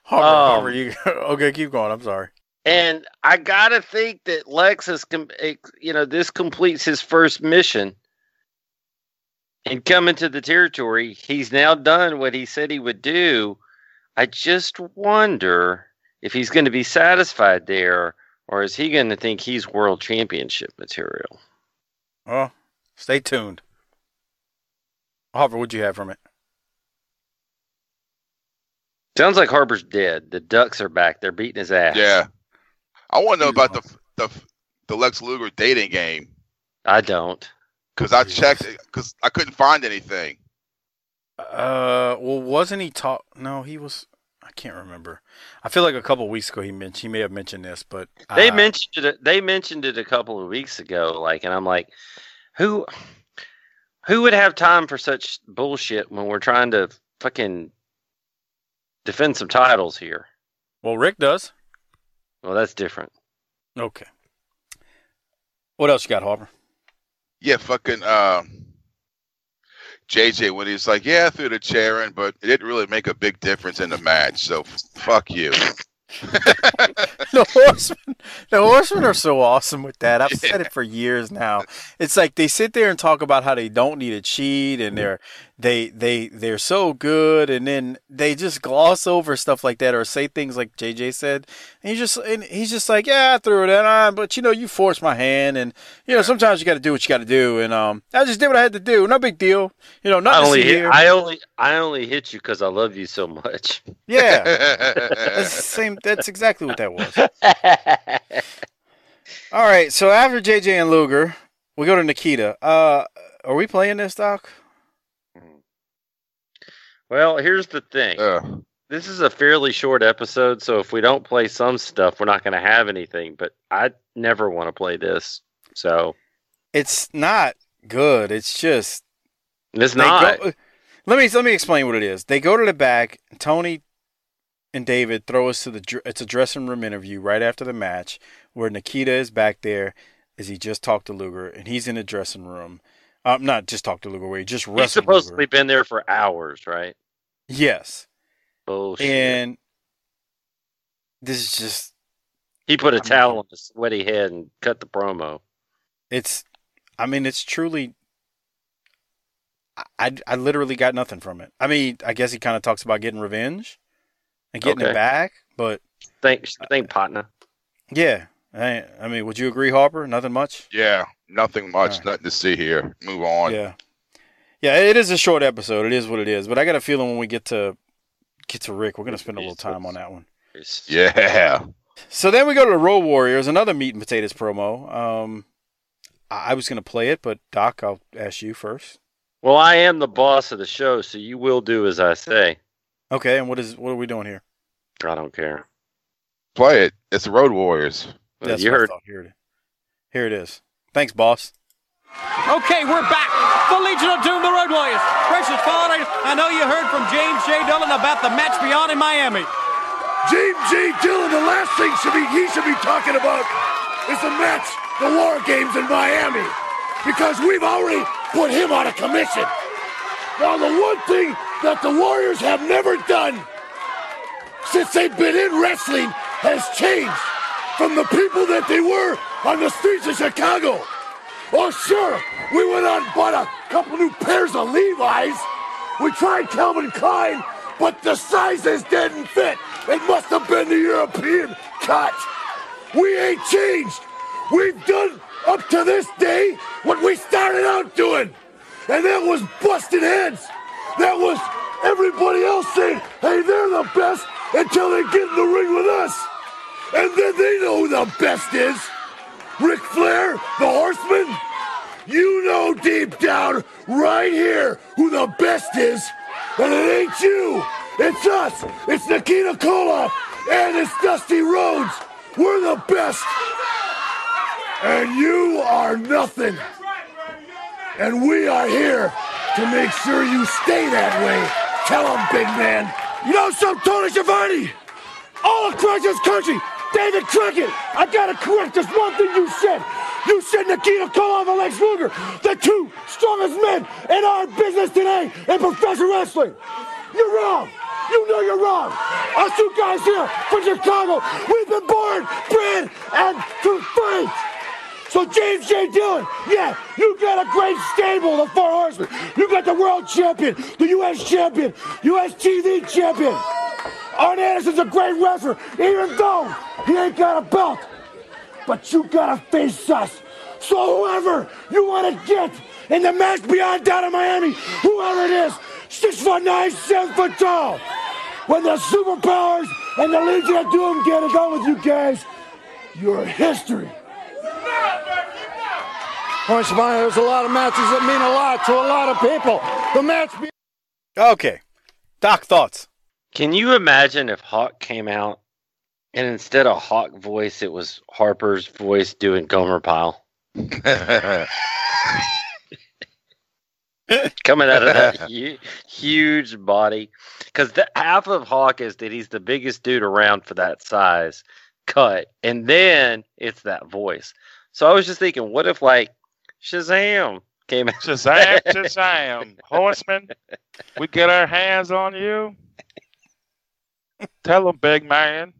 [0.03, 1.51] Harper, Um, Harper, you okay?
[1.51, 1.91] Keep going.
[1.91, 2.29] I'm sorry.
[2.65, 5.29] And I gotta think that Lex is, com-
[5.81, 7.95] you know, this completes his first mission.
[9.65, 13.57] And coming to the territory, he's now done what he said he would do.
[14.17, 15.85] I just wonder
[16.21, 18.13] if he's going to be satisfied there,
[18.47, 21.39] or is he going to think he's world championship material?
[22.25, 22.51] Well,
[22.97, 23.61] stay tuned.
[25.33, 26.19] Harper, what'd you have from it?
[29.17, 30.31] Sounds like Harper's dead.
[30.31, 31.21] The Ducks are back.
[31.21, 31.95] They're beating his ass.
[31.95, 32.25] Yeah.
[33.09, 34.29] I want to know about the the
[34.87, 36.27] the Lex Luger dating game
[36.85, 37.47] I don't.
[37.95, 40.37] because I checked because I couldn't find anything.
[41.37, 43.25] Uh, well, wasn't he talk?
[43.35, 44.07] No, he was.
[44.43, 45.21] I can't remember.
[45.63, 48.09] I feel like a couple weeks ago he mentioned he may have mentioned this, but
[48.35, 49.23] They uh, mentioned it.
[49.23, 51.19] They mentioned it a couple of weeks ago.
[51.21, 51.89] Like, and I'm like,
[52.57, 52.85] who,
[54.05, 56.89] who would have time for such bullshit when we're trying to
[57.19, 57.71] fucking
[59.05, 60.27] defend some titles here?
[60.81, 61.51] Well, Rick does.
[62.43, 63.11] Well, that's different.
[63.79, 64.05] Okay.
[65.77, 66.49] What else you got, Harper?
[67.39, 68.43] Yeah, fucking uh,
[70.09, 73.07] JJ when he's like, yeah, I threw the chair in, but it didn't really make
[73.07, 74.39] a big difference in the match.
[74.39, 75.51] So fuck you.
[76.21, 78.15] the horsemen
[78.49, 80.21] the horsemen are so awesome with that.
[80.21, 81.63] I've said it for years now.
[81.99, 84.89] It's like they sit there and talk about how they don't need a cheat and
[84.89, 84.95] mm-hmm.
[84.97, 85.19] they're
[85.57, 90.03] they they they're so good and then they just gloss over stuff like that or
[90.03, 91.45] say things like jj said
[91.83, 94.41] and he's just and he's just like yeah i threw it in on but you
[94.41, 95.73] know you forced my hand and
[96.07, 98.25] you know sometimes you got to do what you got to do and um i
[98.25, 99.71] just did what i had to do no big deal
[100.03, 100.89] you know I nothing to only, hit, here.
[100.91, 103.83] I only, I only hit you because I love you so much.
[104.07, 107.15] yeah that's the same that's exactly what that was
[109.51, 111.35] All right, so after JJ and Luger,
[111.77, 112.57] we go to Nikita.
[112.59, 113.05] Uh,
[113.43, 114.49] are we playing this, Doc?
[117.13, 118.19] Well, here's the thing.
[118.19, 118.57] Uh,
[118.89, 122.43] this is a fairly short episode, so if we don't play some stuff, we're not
[122.43, 123.35] going to have anything.
[123.35, 125.41] But I never want to play this,
[125.75, 126.15] so
[126.73, 127.55] It's not
[127.87, 128.31] good.
[128.31, 129.03] It's just
[129.73, 130.39] it's not.
[130.39, 130.51] Go,
[131.05, 132.25] let me let me explain what it is.
[132.25, 133.19] They go to the back.
[133.39, 133.81] Tony
[134.73, 136.01] and David throw us to the.
[136.05, 138.19] It's a dressing room interview right after the match
[138.53, 139.93] where Nikita is back there
[140.37, 142.81] as he just talked to Luger, and he's in the dressing room.
[143.25, 145.47] Um, not just talked to Luger, where he just He's wrestled supposed to Luger.
[145.47, 146.95] been there for hours, right?
[147.47, 148.07] Yes,
[148.65, 149.05] Bullshit.
[149.09, 149.57] and
[151.21, 151.93] this is just
[152.67, 155.39] he put a I mean- towel on his sweaty head and cut the promo.
[156.09, 156.43] it's
[156.99, 157.93] i mean it's truly
[159.77, 162.61] I, I, I literally got nothing from it i mean i guess he kind of
[162.61, 163.79] talks about getting revenge
[164.53, 164.91] and getting Okay.
[164.91, 165.81] it back but
[166.21, 167.25] Thanks, thank partner.
[167.91, 172.05] yeah I, I mean would you agree harper nothing much yeah, nothing much, Alright.
[172.05, 172.95] nothing to see here.
[173.03, 173.51] Move on.
[173.53, 173.73] yeah
[174.63, 176.81] yeah it is a short episode it is what it is but i got a
[176.81, 177.77] feeling when we get to
[178.47, 180.25] get to rick we're going to spend a little time on that one
[180.87, 181.65] Yeah.
[182.09, 185.45] so then we go to the road warriors another meat and potatoes promo um
[186.31, 188.99] i, I was going to play it but doc i'll ask you first
[189.43, 192.57] Well, I am the boss of the show, so you will do as I say.
[193.11, 194.41] okay and what is what are we doing here
[195.05, 195.67] I don't care.
[196.55, 196.93] Play it.
[197.11, 198.07] It's the Road Warriors.
[198.39, 198.87] Well, That's you I heard.
[198.89, 199.01] thought.
[199.05, 199.33] Here it is.
[200.13, 200.61] Here it is.
[200.93, 201.51] Thanks, boss.
[202.43, 203.31] Okay, we're back.
[203.71, 205.01] The Legion of Doom, the Road Warriors.
[205.31, 207.65] Precious followers, I know you heard from James J.
[207.65, 209.41] Dillon about the match beyond in Miami.
[210.27, 210.91] James J.
[210.99, 213.47] Dillon, the last thing should be he should be talking about
[214.11, 214.67] is the match,
[214.99, 216.45] the War Games in Miami,
[217.07, 218.03] because we've already
[218.35, 219.47] put him out of commission.
[220.37, 221.31] Now, the one thing
[221.63, 223.39] that the Warriors have never done
[224.67, 226.11] since they've been in wrestling
[226.43, 227.23] has changed
[227.79, 230.83] from the people that they were on the streets of Chicago.
[231.55, 232.19] Oh, sure,
[232.51, 235.37] we went out and bought a couple new pairs of Levi's.
[236.01, 237.43] We tried Calvin Klein,
[237.79, 239.59] but the sizes didn't fit.
[239.87, 242.13] It must have been the European cut.
[242.95, 244.01] We ain't changed.
[244.51, 248.33] We've done up to this day what we started out doing.
[248.89, 250.47] And that was busting heads.
[250.97, 251.37] That was
[251.83, 256.19] everybody else saying, hey, they're the best until they get in the ring with us.
[256.95, 258.77] And then they know who the best is.
[259.59, 261.35] Ric Flair, the horseman.
[262.05, 266.03] You know deep down, right here, who the best is.
[266.57, 267.63] And it ain't you.
[267.99, 268.63] It's us.
[268.87, 270.11] It's Nikita Koloff.
[270.51, 271.93] And it's Dusty Rhodes.
[272.37, 273.23] We're the best.
[274.83, 276.57] And you are nothing.
[277.99, 279.13] And we are here
[279.55, 281.39] to make sure you stay that way.
[281.87, 282.91] Tell him, big man.
[283.25, 284.71] You know some Tony Schiavone?
[285.43, 286.59] All across this country,
[286.93, 289.83] David Crockett, I gotta correct this one thing you said.
[290.27, 292.09] You said Nikita Koloff and Lex Luger,
[292.43, 296.53] the two strongest men in our business today in professional wrestling.
[297.13, 297.69] You're wrong.
[298.09, 298.93] You know you're wrong.
[299.37, 304.49] Us two guys here from Chicago, we've been born, bred, and to fight.
[305.09, 305.89] So James J.
[305.91, 309.09] Dillon, yeah, you got a great stable, the Four Horsemen.
[309.37, 311.23] You got the world champion, the U.S.
[311.23, 312.33] champion, U.S.
[312.33, 313.35] TV champion.
[314.17, 317.79] Arn Anderson's a great wrestler, even though he ain't got a belt.
[318.67, 320.21] But you gotta face us
[320.59, 322.51] So whoever you want to get
[322.89, 325.53] in the match beyond down in Miami, whoever it is,
[325.89, 327.77] six foot nine, seven foot tall.
[328.47, 329.67] When the superpowers
[329.97, 332.23] and the Legion of Doom get it on with you guys,
[332.95, 333.89] you're history.
[336.45, 339.19] Point Shimano, there's a lot of matches that mean a lot to a lot of
[339.19, 339.61] people.
[339.93, 340.31] The match.
[340.41, 340.49] Be-
[341.17, 341.59] Okay.
[342.19, 342.87] Doc, thoughts?
[343.33, 345.39] Can you imagine if Hawk came out
[346.13, 350.23] and instead of Hawk voice, it was Harper's voice doing Gomer Pyle
[354.43, 357.09] coming out of that hu- huge body?
[357.45, 361.43] Because the half of Hawk is that he's the biggest dude around for that size
[361.87, 364.33] cut, and then it's that voice.
[364.71, 366.11] So I was just thinking, what if like
[366.61, 367.95] Shazam came out?
[367.95, 369.57] Shazam, Shazam.
[369.63, 370.29] Horseman,
[370.97, 372.55] we get our hands on you.
[374.43, 375.53] Tell him, big man.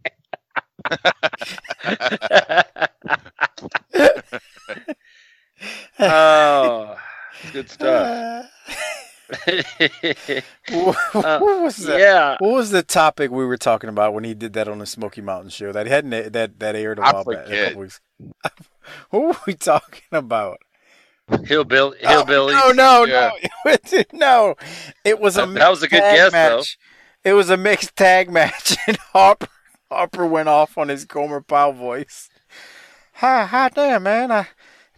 [6.00, 6.96] Oh,
[7.52, 8.50] good stuff.
[10.70, 12.00] what was that?
[12.00, 12.38] yeah.
[12.40, 15.22] What was the topic we were talking about when he did that on the Smoky
[15.22, 15.72] Mountain show?
[15.72, 17.48] That hadn't that that aired a I while back.
[17.48, 18.02] a couple weeks.
[19.10, 20.60] what were we talking about?
[21.46, 22.54] Hillbilly, oh, hillbilly.
[22.56, 23.32] Oh no, Yeah.
[23.66, 24.56] no, no!
[25.06, 26.58] It was a That- that was a good guess, though.
[26.58, 26.78] match.
[27.24, 29.48] It was a mixed tag match, and Harper
[29.94, 32.30] Harper went off on his Gomer Pyle voice.
[33.14, 34.32] Hi, hi, damn man!
[34.32, 34.48] I,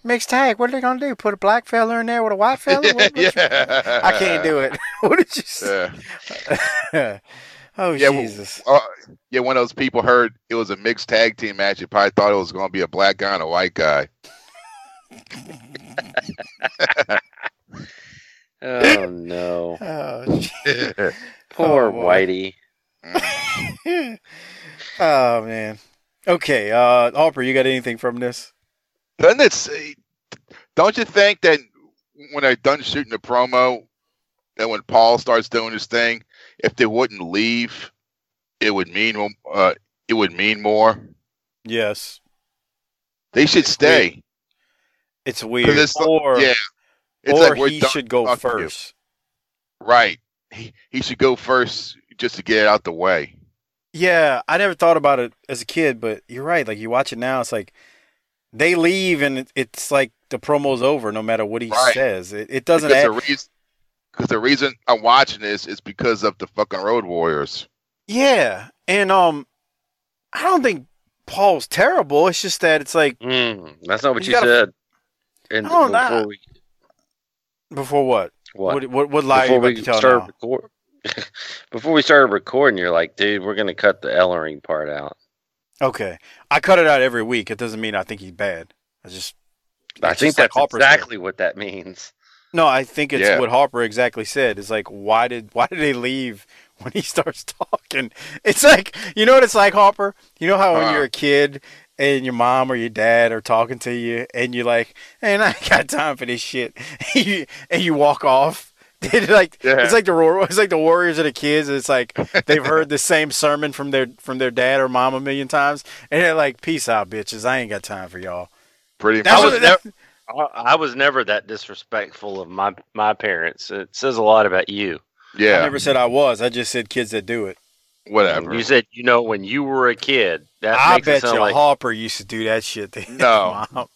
[0.03, 0.57] mixed tag.
[0.57, 1.15] What are they gonna do?
[1.15, 2.81] Put a black fella in there with a white fella?
[2.93, 4.01] What- what yeah.
[4.03, 4.77] I can't do it.
[5.01, 5.91] what did you say?
[6.93, 7.19] Yeah.
[7.77, 8.61] oh Yeah, well, Jesus!
[8.65, 8.79] Uh,
[9.31, 11.81] yeah, one of those people heard it was a mixed tag team match.
[11.81, 14.07] You probably thought it was going to be a black guy and a white guy.
[18.61, 20.91] Oh no, Oh, gee.
[21.51, 21.91] poor Oh.
[21.91, 22.55] Whitey.
[24.99, 25.77] Oh man.
[26.27, 28.51] Okay, uh, Harper, you got anything from this?
[29.19, 29.53] Doesn't it?
[29.53, 29.95] Say,
[30.75, 31.59] don't you think that
[32.33, 33.85] when they're done shooting the promo,
[34.57, 36.23] that when Paul starts doing his thing,
[36.59, 37.91] if they wouldn't leave,
[38.59, 39.73] it would mean uh,
[40.07, 40.99] it would mean more.
[41.63, 42.19] Yes,
[43.33, 44.21] They should stay.
[45.25, 45.69] It's weird.
[45.77, 46.53] it's or yeah,
[47.23, 48.35] it's or like he should go to you.
[48.37, 48.93] first.
[49.81, 50.19] Right.
[50.51, 53.34] He he should go first just to get it out the way.
[53.97, 56.67] Yeah, I never thought about it as a kid, but you're right.
[56.67, 57.71] Like you watch it now, it's like
[58.51, 61.93] they leave and it's like the promo's over no matter what he Right.
[61.93, 62.33] says.
[62.33, 63.49] It, it doesn't Because add, the reason
[64.11, 67.69] because the reason I'm watching this is because of the fucking Road Warriors.
[68.07, 69.47] Yeah, and um,
[70.33, 70.87] I don't think
[71.25, 72.27] Paul's terrible.
[72.27, 74.73] It's just that it's like Mm, that's not what You you, gotta- said.
[75.51, 76.25] And Oh, before nah.
[76.25, 76.39] we
[77.73, 78.31] before what?
[78.55, 78.73] what?
[78.75, 80.27] What what, what lie are you before about we to tell started now?
[80.41, 80.69] record,
[81.71, 85.17] before we started recording, you're like, dude, we're gonna cut the Ellering part out.
[85.81, 86.17] Okay,
[86.49, 87.51] I cut it out every week.
[87.51, 88.73] It doesn't mean I think he's bad.
[89.03, 89.35] I just
[90.01, 90.77] I think just like that's said.
[90.77, 92.13] exactly what that means.
[92.53, 93.39] No, I think it's Yeah.
[93.39, 94.57] what Harper exactly said.
[94.57, 96.45] It's like why did why did they leave
[96.77, 98.11] when he starts talking?
[98.43, 100.15] It's like you know what it's like, Harper.
[100.39, 101.61] You know how when you're a kid
[101.97, 105.47] and your mom or your dad are talking to you and you're like, "Man, I
[105.49, 106.77] ain't got time for this shit,"
[107.15, 108.73] You- and you walk off.
[109.13, 109.79] It's like Yeah.
[109.83, 111.69] it's like the it's like the Warriors and the kids.
[111.69, 112.13] It's like
[112.45, 115.83] they've heard the same sermon from their from their dad or mom a million times,
[116.11, 117.45] and they're like, "Peace out, bitches.
[117.45, 118.49] I ain't got time for y'all."
[118.97, 119.53] Pretty That's much.
[119.53, 119.93] what- never-
[120.27, 123.69] I, I was never that disrespectful of my my parents.
[123.69, 124.99] It says a lot about you.
[125.37, 125.59] Yeah.
[125.59, 126.41] I never said I was.
[126.41, 127.57] I just said kids that do it.
[128.07, 128.53] whatever.
[128.55, 131.53] You said, you know, when you were a kid, that I makes bet you like
[131.53, 132.91] Harper used to do that shit.
[132.93, 133.65] To his No.
[133.71, 133.87] mom.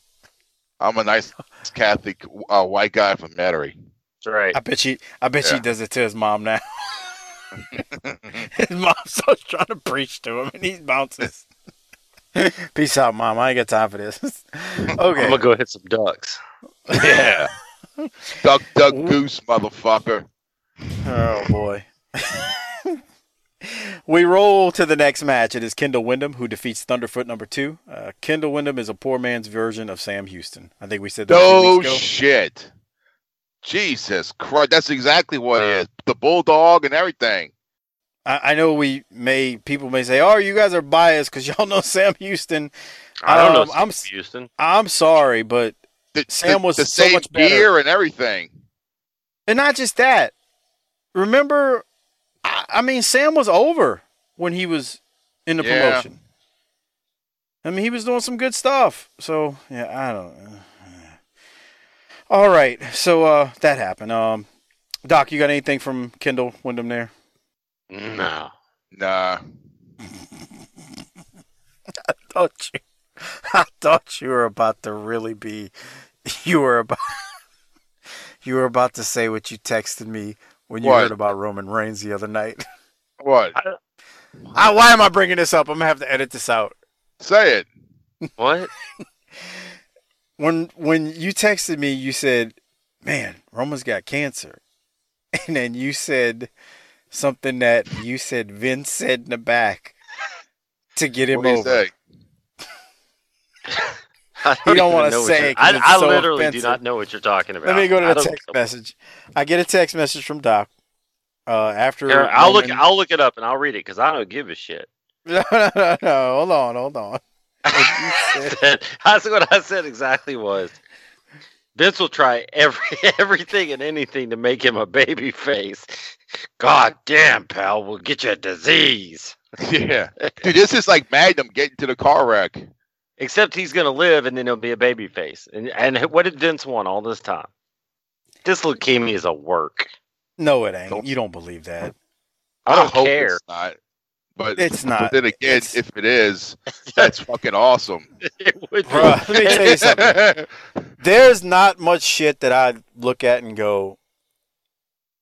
[0.80, 1.34] I'm a nice
[1.74, 3.76] Catholic uh, white guy from Metairie.
[4.24, 4.56] That's right.
[4.56, 4.98] I bet you.
[5.22, 5.56] I bet Yeah.
[5.56, 6.60] he does it to his mom now.
[8.58, 11.46] his mom starts trying to preach to him, and he bounces.
[12.76, 13.40] Peace out, mom.
[13.40, 14.20] I ain't got time for this.
[14.78, 14.98] Okay, I'm
[15.30, 16.40] gonna go hit some ducks.
[17.04, 17.48] Yeah.
[18.44, 20.26] Duck, duck, goose, motherfucker.
[21.08, 21.84] Oh boy.
[24.08, 25.56] we roll to the next match.
[25.56, 27.78] It is Kendall Windham who defeats Thunderfoot number two.
[27.90, 30.72] Uh, Kendall Windham is a poor man's version of Sam Houston.
[30.80, 32.72] I think we said that No shit.
[33.62, 34.72] Jesus Christ.
[34.72, 35.88] That's exactly what it is.
[36.06, 37.52] The bulldog and everything.
[38.26, 41.66] I, I know we may people may say, "Oh, you guys are biased because y'all
[41.68, 42.72] know Sam Houston."
[43.24, 43.74] I don't Um, know.
[43.74, 44.50] I'm Houston.
[44.58, 45.76] I'm sorry, but
[46.14, 47.50] The, Sam was the so same much better.
[47.50, 48.50] gear and everything.
[49.48, 50.34] and not just that.
[51.16, 51.84] Remember,
[52.44, 54.04] I, I mean, Sam was over
[54.36, 55.02] when he was
[55.46, 55.72] in the Yeah.
[55.80, 56.20] promotion.
[57.66, 59.10] I mean, he was doing some good stuff.
[59.20, 60.59] So yeah, I don't.
[62.30, 64.12] All right, so uh, that happened.
[64.12, 64.46] Um,
[65.06, 67.12] Doc, you got anything from Kendall Windham there?
[67.90, 68.52] No.
[68.92, 69.40] Nah.
[72.36, 72.80] Oh, gee.
[73.54, 75.72] I thought you were about to really be.
[76.44, 77.00] You were about.
[78.44, 80.36] You were about to say what you texted me
[80.68, 81.00] when you What?
[81.00, 82.66] heard about Roman Reigns the other night.
[83.22, 83.54] What?
[84.56, 85.68] I, why am I bringing this up?
[85.70, 86.74] I'm gonna have to edit this out.
[87.20, 87.68] Say it.
[88.36, 88.70] What?
[90.40, 92.54] When when you texted me, you said,
[93.04, 94.62] "Man, Roman's got cancer,"
[95.48, 96.50] and then you said
[97.10, 99.96] something that you said Vince said in the back
[100.96, 101.70] to get him What do you over.
[101.70, 101.90] say?
[104.46, 106.62] I You don't wanna say you're- it 'cause I, I so literally offensive.
[106.62, 107.68] do not know what you're talking about.
[107.68, 108.96] Let me go to the don't- text message.
[109.36, 110.70] I get a text message from Doc
[111.48, 112.08] uh, after.
[112.08, 112.72] Here, I'll look.
[112.72, 114.88] I'll look it up and I'll read it because I don't give a shit.
[115.26, 116.36] No, no, no, no.
[116.38, 117.20] Hold on, hold on.
[117.66, 120.72] I said- That's what I said exactly was.
[121.76, 125.86] Vince will try every everything and anything to make him a baby face.
[126.58, 129.36] God damn, pal, we'll get you a disease.
[129.72, 130.10] Yeah.
[130.44, 132.56] Dude, this is like Magnum getting to the car wreck.
[133.18, 135.48] Except he's gonna live and then he'll be a baby face.
[135.52, 137.48] And and what did Vince want all this time?
[138.46, 139.88] This leukemia is a work.
[140.38, 140.92] No, it ain't.
[140.92, 141.96] Don't- You don't believe that.
[142.68, 143.40] I don't hope care.
[144.40, 144.56] It's not.
[144.56, 145.12] But It's not.
[145.12, 146.58] then again, It's- if it is,
[146.96, 148.08] that's fucking awesome.
[148.40, 148.56] It.
[148.86, 150.46] Bruh, let me tell you something.
[151.04, 153.98] There's not much shit that I look at and go,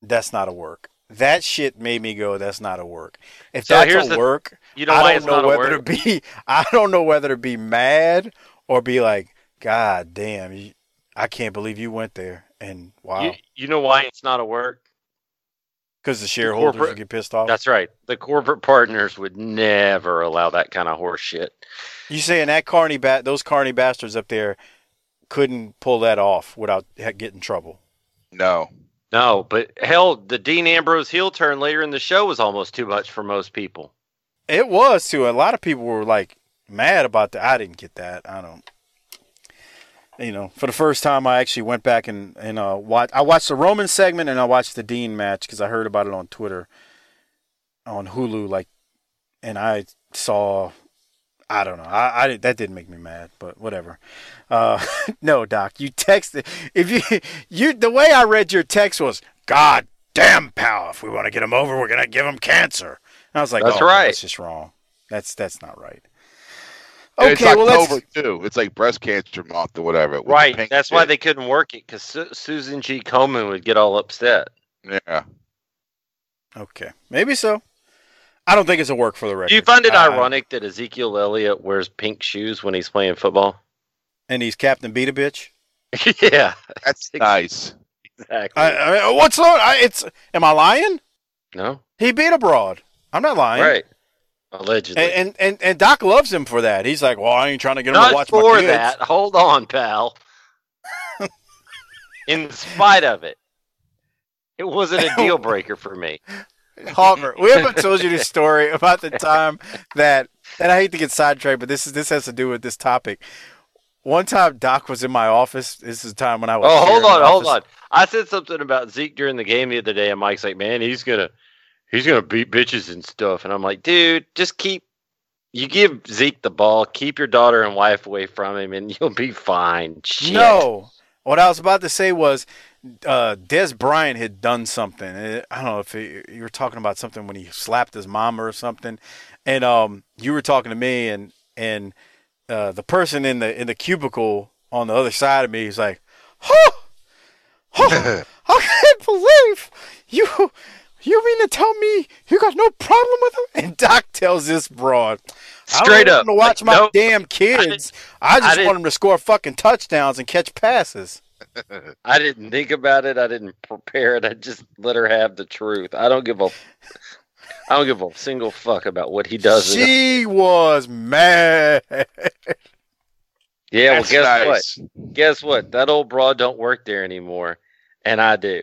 [0.02, 3.16] "That's not a work." That shit made me go, "That's not a work."
[3.52, 6.22] If So that's here's a the- work, You know I don't know whether to be.
[6.46, 8.34] I don't know whether to be mad
[8.68, 10.72] or be like, "God damn,
[11.16, 14.44] I can't believe you went there." And wow, You, you know why it's not a
[14.44, 14.82] work?
[16.08, 17.46] Because the shareholders corporate- would get pissed off.
[17.46, 17.90] That's right.
[18.06, 21.52] The corporate partners would never allow that kind of horse shit.
[22.08, 24.56] You saying that carny bat, those carny bastards up there
[25.28, 27.80] couldn't pull that off without ha- getting trouble.
[28.32, 28.68] no.
[29.10, 32.84] No, but hell, the Dean Ambrose heel turn later in the show was almost too
[32.84, 33.94] much for most people.
[34.48, 35.26] It was too.
[35.26, 36.36] A lot of people were like
[36.68, 37.42] mad about that.
[37.42, 38.28] I didn't get that.
[38.28, 38.70] I don't.
[40.18, 43.10] You know, for the first time, I actually went back and and uh, watch.
[43.12, 46.08] I watched the Roman segment and I watched the Dean match because I heard about
[46.08, 46.66] it on Twitter,
[47.86, 48.48] on Hulu.
[48.48, 48.68] Like,
[49.42, 50.72] and I saw.
[51.50, 51.84] I don't know.
[51.84, 53.98] I, I that didn't make me mad, but whatever.
[54.50, 54.84] Uh,
[55.22, 56.46] no, Doc, you texted.
[56.74, 60.90] If you you the way I read your text was, God damn, pal.
[60.90, 62.98] If we want to get him over, we're gonna give him cancer.
[63.32, 64.06] And I was like, That's oh, right.
[64.06, 64.72] That's just wrong.
[65.10, 66.02] That's that's not right.
[67.18, 68.14] And it's well October let's.
[68.14, 68.40] too.
[68.44, 70.20] It's like breast cancer month or whatever.
[70.22, 70.54] Right.
[70.56, 73.00] pink That's why they couldn't work it because Su- Susan G.
[73.00, 74.48] Komen would get all upset.
[74.84, 75.24] Yeah.
[76.56, 77.62] Okay, maybe so.
[78.46, 79.50] I don't think it's a work for the record.
[79.50, 83.16] Do you find it Uh, ironic that Ezekiel Elliott wears pink shoes when he's playing
[83.16, 83.62] football?
[84.28, 85.48] And he's Captain Beat a bitch.
[86.22, 86.54] yeah,
[86.84, 87.74] That's nice.
[88.18, 88.62] exactly.
[88.62, 89.44] I, I, what's on?
[89.46, 90.04] I, it's.
[90.34, 91.00] Am I lying?
[91.54, 92.82] no, He beat a broad.
[93.12, 93.62] I'm not lying.
[93.62, 93.84] right?
[94.50, 95.02] Allegedly.
[95.02, 96.86] And, and and and Doc loves him for that.
[96.86, 98.72] He's like, well, I ain't trying to get him to watch for my kids.
[98.72, 99.00] that.
[99.00, 100.16] Hold on, pal.
[102.28, 103.36] In spite of it,
[104.56, 106.20] it wasn't a deal breaker for me.
[106.88, 109.58] Hawker, we haven't told you this story about the time
[109.96, 110.28] that,
[110.60, 112.76] and I hate to get sidetracked, but this is this has to do with this
[112.76, 113.22] topic.
[114.02, 115.76] One time, Doc was in my office.
[115.76, 116.70] This is the time when I was.
[116.70, 117.62] Oh, hold on, hold on.
[117.90, 120.80] I said something about Zeke during the game the other day, and Mike's like, "Man,
[120.80, 121.28] he's gonna,
[121.90, 124.84] he's gonna beat bitches and stuff." And I'm like, "Dude, just keep,
[125.52, 129.10] you give Zeke the ball, keep your daughter and wife away from him, and you'll
[129.10, 130.32] be fine." Shit.
[130.32, 130.90] No,
[131.24, 132.46] what I was about to say was,
[133.04, 135.14] uh, Dez Bryant had done something.
[135.50, 138.40] I don't know if it, you were talking about something when he slapped his mom
[138.40, 138.98] or something,
[139.44, 141.94] and um, you were talking to me, and and
[142.48, 145.78] uh, the person in the in the cubicle on the other side of me is
[145.78, 146.00] like,
[146.38, 146.70] huh,
[147.70, 149.70] huh, I can't believe
[150.08, 150.50] you.
[151.02, 153.64] You mean to tell me you got no problem with him?
[153.64, 155.20] And Doc tells this broad,
[155.66, 156.90] Straight I don't up, to watch like, my nope.
[156.92, 157.92] damn kids.
[158.20, 161.22] I, I just didn't- want him to score fucking touchdowns and catch passes.
[162.04, 163.16] I didn't think about it.
[163.16, 164.24] I didn't prepare it.
[164.24, 165.94] I just let her have the truth.
[165.94, 166.46] I don't give a,
[167.70, 169.72] I don't give a single fuck about what he does.
[169.72, 171.82] She was mad.
[171.90, 172.04] yeah,
[173.92, 174.78] well, That's guess nice.
[174.78, 175.14] what?
[175.14, 175.70] Guess what?
[175.72, 177.58] That old broad don't work there anymore,
[178.04, 178.62] and I do.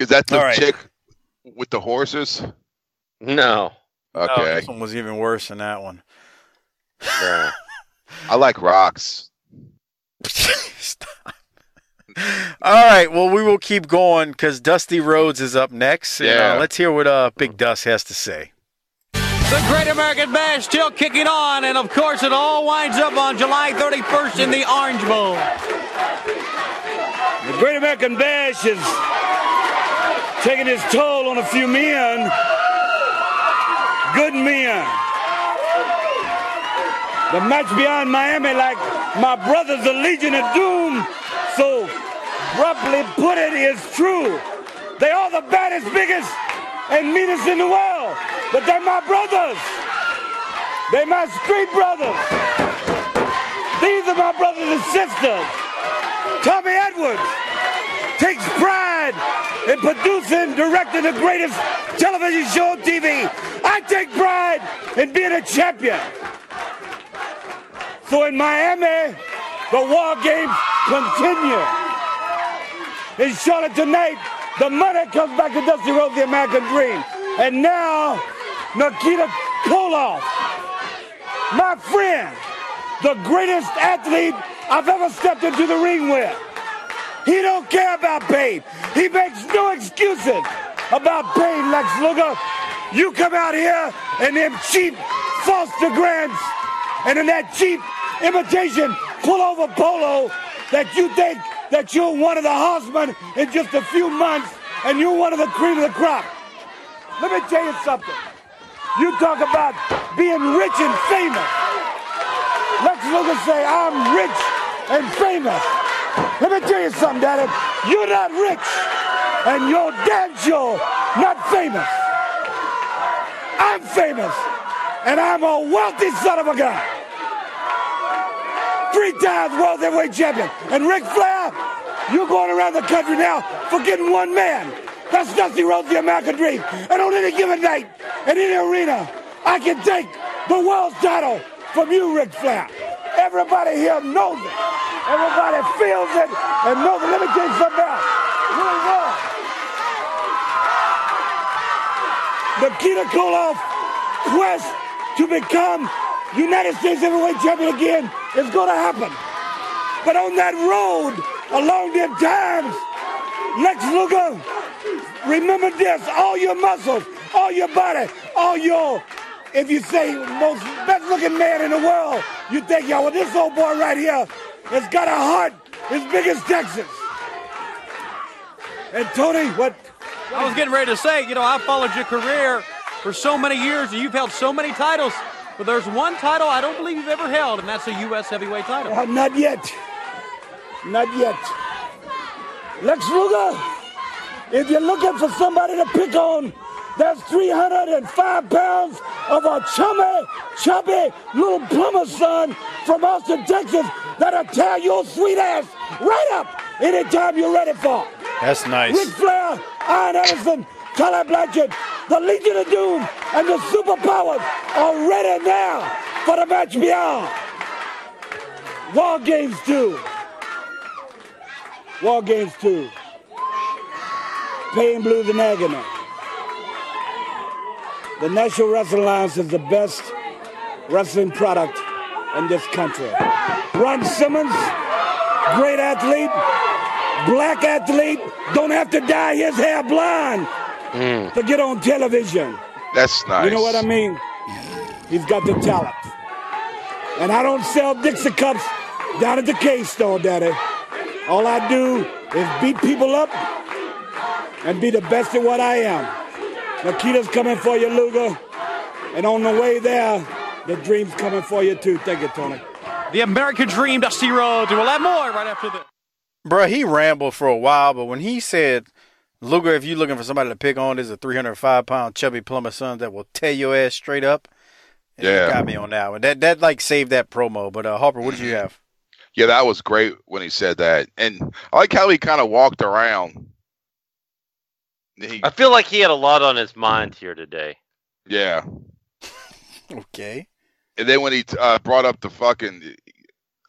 [0.00, 0.56] Is that the All right.
[0.56, 0.74] chick
[1.44, 2.42] with the horses?
[3.20, 3.72] No.
[4.14, 4.54] No, Okay.
[4.56, 6.02] this one was even worse than that one.
[7.02, 7.50] no.
[8.30, 9.30] I like rocks.
[10.24, 11.08] Stop.
[12.62, 16.20] All right, well, we will keep going because Dusty Rhodes is up next.
[16.20, 16.54] And, Yeah.
[16.54, 18.52] uh, let's hear what uh, Big Dust has to say.
[19.12, 23.36] The Great American Bash still kicking on, and of course, it all winds up on
[23.36, 25.34] July 31st in the Orange Bowl.
[27.46, 28.78] The Great American Bash is
[30.44, 32.20] taking its toll on a few men.
[34.14, 34.84] Good men.
[37.32, 38.76] The match beyond Miami, like
[39.24, 41.00] my brothers, the Legion of Doom,
[41.56, 41.88] so
[42.52, 44.38] abruptly put it, is true.
[45.00, 46.30] They are the baddest, biggest,
[46.90, 48.14] and meanest in the world.
[48.52, 49.58] But they're my brothers.
[50.92, 52.20] They're my street brothers.
[53.80, 55.46] These are my brothers and sisters.
[56.44, 57.24] Tommy Edwards
[58.20, 58.83] takes pride
[59.68, 61.54] in producing, directing the greatest
[61.98, 63.28] television show on TV.
[63.64, 64.60] I take pride
[64.96, 65.98] in being a champion.
[68.08, 69.16] So in Miami,
[69.72, 70.52] the war games
[70.86, 71.64] continue.
[73.18, 74.18] In Charlotte tonight,
[74.58, 77.02] the money comes back to Dusty Rhodes, the American Dream.
[77.38, 78.20] And now,
[78.76, 79.26] Nikita
[79.64, 80.22] Koloff,
[81.56, 82.36] my friend,
[83.02, 84.34] the greatest athlete
[84.70, 86.36] I've ever stepped into the ring with.
[87.24, 88.62] He don't care about pain.
[88.94, 90.44] He makes no excuses
[90.92, 92.34] about pain, Lex Luger.
[92.92, 93.92] You come out here
[94.26, 94.94] in them cheap
[95.44, 96.38] Foster Grants
[97.06, 97.80] and in that cheap
[98.22, 98.92] imitation
[99.24, 100.30] pullover polo
[100.70, 101.38] that you think
[101.70, 104.52] that you're one of the horsemen in just a few months
[104.84, 106.24] and you're one of the cream of the crop.
[107.22, 108.14] Let me tell you something.
[109.00, 109.74] You talk about
[110.16, 111.50] being rich and famous.
[112.84, 114.40] Lex Luger say, I'm rich
[114.92, 115.62] and famous.
[116.40, 117.50] Let me tell you something, Daddy.
[117.90, 118.66] You're not rich,
[119.46, 120.24] and you're damn
[121.16, 121.88] not famous.
[123.58, 124.34] I'm famous,
[125.06, 126.82] and I'm a wealthy son of a gun.
[128.92, 130.48] Three times world heavyweight champion.
[130.70, 131.52] And Ric Flair,
[132.12, 133.40] you're going around the country now
[133.70, 134.72] forgetting one man.
[135.10, 136.62] That's Dusty Rhodes, the American Dream.
[136.72, 137.88] And on any given night,
[138.26, 139.10] in any arena,
[139.44, 140.06] I can take
[140.48, 141.40] the world's title
[141.72, 142.68] from you, Ric Flair.
[143.18, 144.54] Everybody here knows it.
[145.08, 147.08] Everybody feels it and knows it.
[147.10, 148.04] Let me tell you something else.
[148.54, 149.12] Really well.
[154.24, 154.66] Quest
[155.18, 155.88] to become
[156.36, 159.10] United States heavyweight champion again is going to happen.
[160.04, 161.14] But on that road,
[161.52, 162.74] along them times,
[163.62, 164.40] Lex Luger,
[165.28, 167.04] remember this, all your muscles,
[167.34, 169.02] all your body, all your,
[169.54, 173.34] if you say most best looking man in the world, you think, yo, well, this
[173.36, 174.26] old boy right here
[174.64, 175.52] has got a heart
[175.90, 176.88] as big as Texas.
[178.92, 179.76] And Tony, what?
[180.34, 182.62] I was getting ready to say, you know, I followed your career
[183.02, 185.12] for so many years and you've held so many titles,
[185.56, 188.28] but there's one title I don't believe you've ever held, and that's a U.S.
[188.28, 188.92] heavyweight title.
[188.92, 189.72] Uh, not yet.
[190.86, 191.38] Not yet.
[192.82, 193.58] Lex Luger,
[194.52, 196.52] if you're looking for somebody to pick on,
[196.98, 200.26] there's 305 pounds of a chummy,
[200.62, 203.86] chubby little plumber son from Austin, Texas
[204.18, 205.66] that'll tear your sweet ass
[206.00, 208.06] right up anytime you're ready for.
[208.40, 208.94] That's nice.
[208.94, 210.66] Ric Flair, Arn Anderson,
[210.96, 211.72] Tully Blanchard,
[212.08, 214.42] the Legion of Doom, and the Superpowers
[214.76, 215.80] are ready now
[216.24, 217.28] for the match beyond.
[218.94, 219.98] War Games 2.
[222.02, 222.88] War Games 2.
[224.74, 225.78] Pain, Blues, and Agony.
[228.24, 230.02] The National Wrestling Alliance is the best
[230.88, 231.78] wrestling product
[232.38, 233.10] in this country.
[233.74, 234.50] Ron Simmons,
[235.56, 236.30] great athlete,
[237.28, 238.20] black athlete,
[238.54, 241.38] don't have to dye his hair blonde hmm.
[241.38, 242.58] to get on television.
[242.94, 243.44] That's nice.
[243.44, 244.18] You know what I mean?
[245.10, 245.94] He's got the talent.
[247.20, 248.64] And I don't sell Dixie cups
[249.20, 250.50] down at the K store, Daddy.
[251.28, 253.28] All I do is beat people up
[254.64, 256.23] and be the best at what I am.
[256.84, 258.38] Nikita's coming for you, Luger.
[259.14, 260.26] And on the way there,
[260.66, 261.98] the dream's coming for you too.
[261.98, 262.60] Thank you, Tony.
[263.12, 265.80] The American Dream, Dusty Rhodes, and we'll have more right after this.
[266.46, 268.88] Bruh, he rambled for a while, but when he said,
[269.40, 272.70] Luger, if you're looking for somebody to pick on, there's a 305 pound chubby plumber
[272.70, 274.48] son that will tear your ass straight up.
[275.16, 275.48] And Yeah.
[275.48, 276.20] got me on that one.
[276.22, 277.72] That that like saved that promo.
[277.72, 278.80] But uh, Harper, what did you have?
[279.34, 282.50] Yeah, that was great when he said that, and I like how he kind of
[282.50, 283.48] walked around.
[285.16, 287.76] He, I feel like he had a lot on his mind here today.
[288.28, 288.64] yeah,
[289.92, 290.46] Okay.
[290.96, 292.94] and then when he uh, brought up the fucking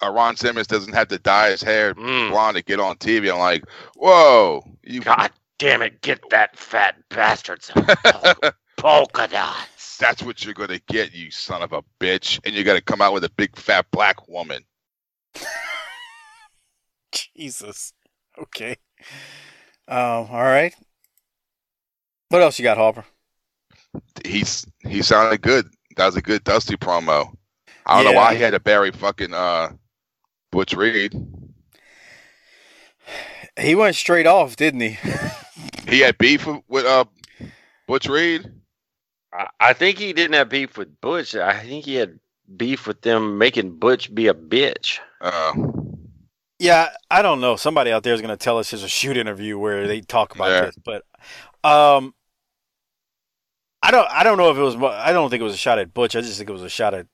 [0.03, 2.29] uh, Ron Simmons doesn't have to dye his hair Mm.
[2.31, 3.31] blonde to get on TV.
[3.31, 3.63] I'm like,
[3.95, 8.33] whoa, you God damn it, get that fat bastard some pol-
[8.77, 9.97] polka dots.
[9.97, 13.13] that's what you're gonna get, you son of a bitch, and you're gonna come out
[13.13, 14.63] with a big fat black woman.
[17.11, 17.93] Jesus.
[18.37, 18.75] Okay.
[19.87, 20.27] Um.
[20.31, 20.73] All right.
[22.30, 23.05] What else you got, Harper?
[24.26, 25.67] He's he sounded good.
[25.95, 27.34] That was a good Dusty promo.
[27.86, 29.69] I don't know why he had to bury fucking uh
[30.51, 31.13] Butch Reed.
[33.59, 34.97] He went straight off, didn't he?
[35.88, 37.05] He had beef with, with uh
[37.88, 38.51] Butch Reed.
[39.32, 41.36] I, I think he didn't have beef with Butch.
[41.36, 42.19] I think he had
[42.57, 44.97] beef with them making Butch be a bitch.
[45.21, 45.53] Uh,
[46.57, 47.55] Yeah, I don't know.
[47.55, 50.34] Somebody out there is going to tell us there's a shoot interview where they talk
[50.34, 50.61] about Yeah.
[50.65, 51.03] this, but
[51.66, 52.13] um,
[53.82, 54.07] I don't.
[54.09, 54.76] I don't know if it was.
[54.76, 56.16] I don't think it was a shot at Butch.
[56.16, 57.07] I just think it was a shot at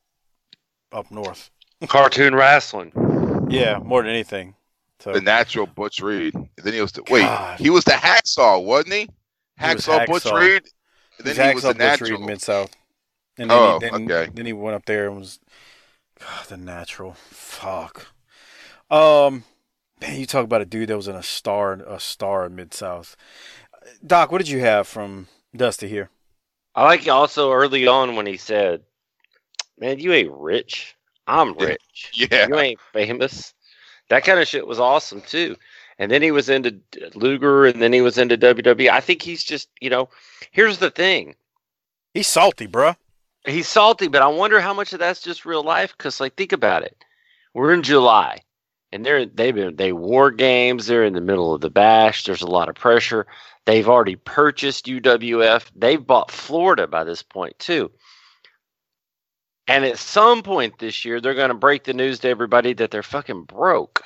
[0.91, 1.49] up north.
[1.87, 2.91] Cartoon wrestling.
[3.49, 4.55] Yeah, more than anything.
[4.99, 6.35] So the natural Butch Reed.
[6.35, 7.27] And then he was the wait.
[7.59, 8.99] He was the hacksaw, wasn't he?
[9.59, 10.39] He was Hacksaw, Butch Hacksaw.
[10.39, 10.63] Reed.
[11.17, 12.21] And then he was the Hacksaw Butch natural.
[12.21, 12.75] Mid South.
[13.37, 14.31] And then, Oh, he, then, okay.
[14.33, 15.39] then he went up there and was
[16.19, 17.13] God, the natural.
[17.13, 18.07] Fuck.
[18.89, 19.43] Um,
[19.99, 22.73] man, you talk about a dude that was in a star, a star in Mid
[22.73, 23.15] South.
[24.05, 26.09] Doc, what did you have from Dusty here?
[26.75, 28.81] I like also early on when he said,
[29.77, 30.95] "Man, you ain't rich.
[31.27, 32.11] I'm rich.
[32.13, 32.47] Yeah.
[32.47, 33.53] You ain't famous."
[34.09, 35.55] That kind of shit was awesome too.
[35.99, 36.79] And then he was into
[37.13, 38.89] Luger, and then he was into WWE.
[38.89, 40.09] I think he's just, you know,
[40.51, 41.35] here's the thing.
[42.13, 42.95] He's salty, bruh.
[43.45, 45.93] He's salty, but I wonder how much of that's just real life.
[45.95, 46.97] Because, like, think about it.
[47.53, 48.39] We're in July,
[48.91, 50.87] and they're they've been they war games.
[50.87, 52.23] They're in the middle of the bash.
[52.23, 53.27] There's a lot of pressure.
[53.65, 55.69] They've already purchased UWF.
[55.75, 57.91] They've bought Florida by this point too.
[59.67, 62.91] And at some point this year, they're going to break the news to everybody that
[62.91, 64.03] they're fucking broke.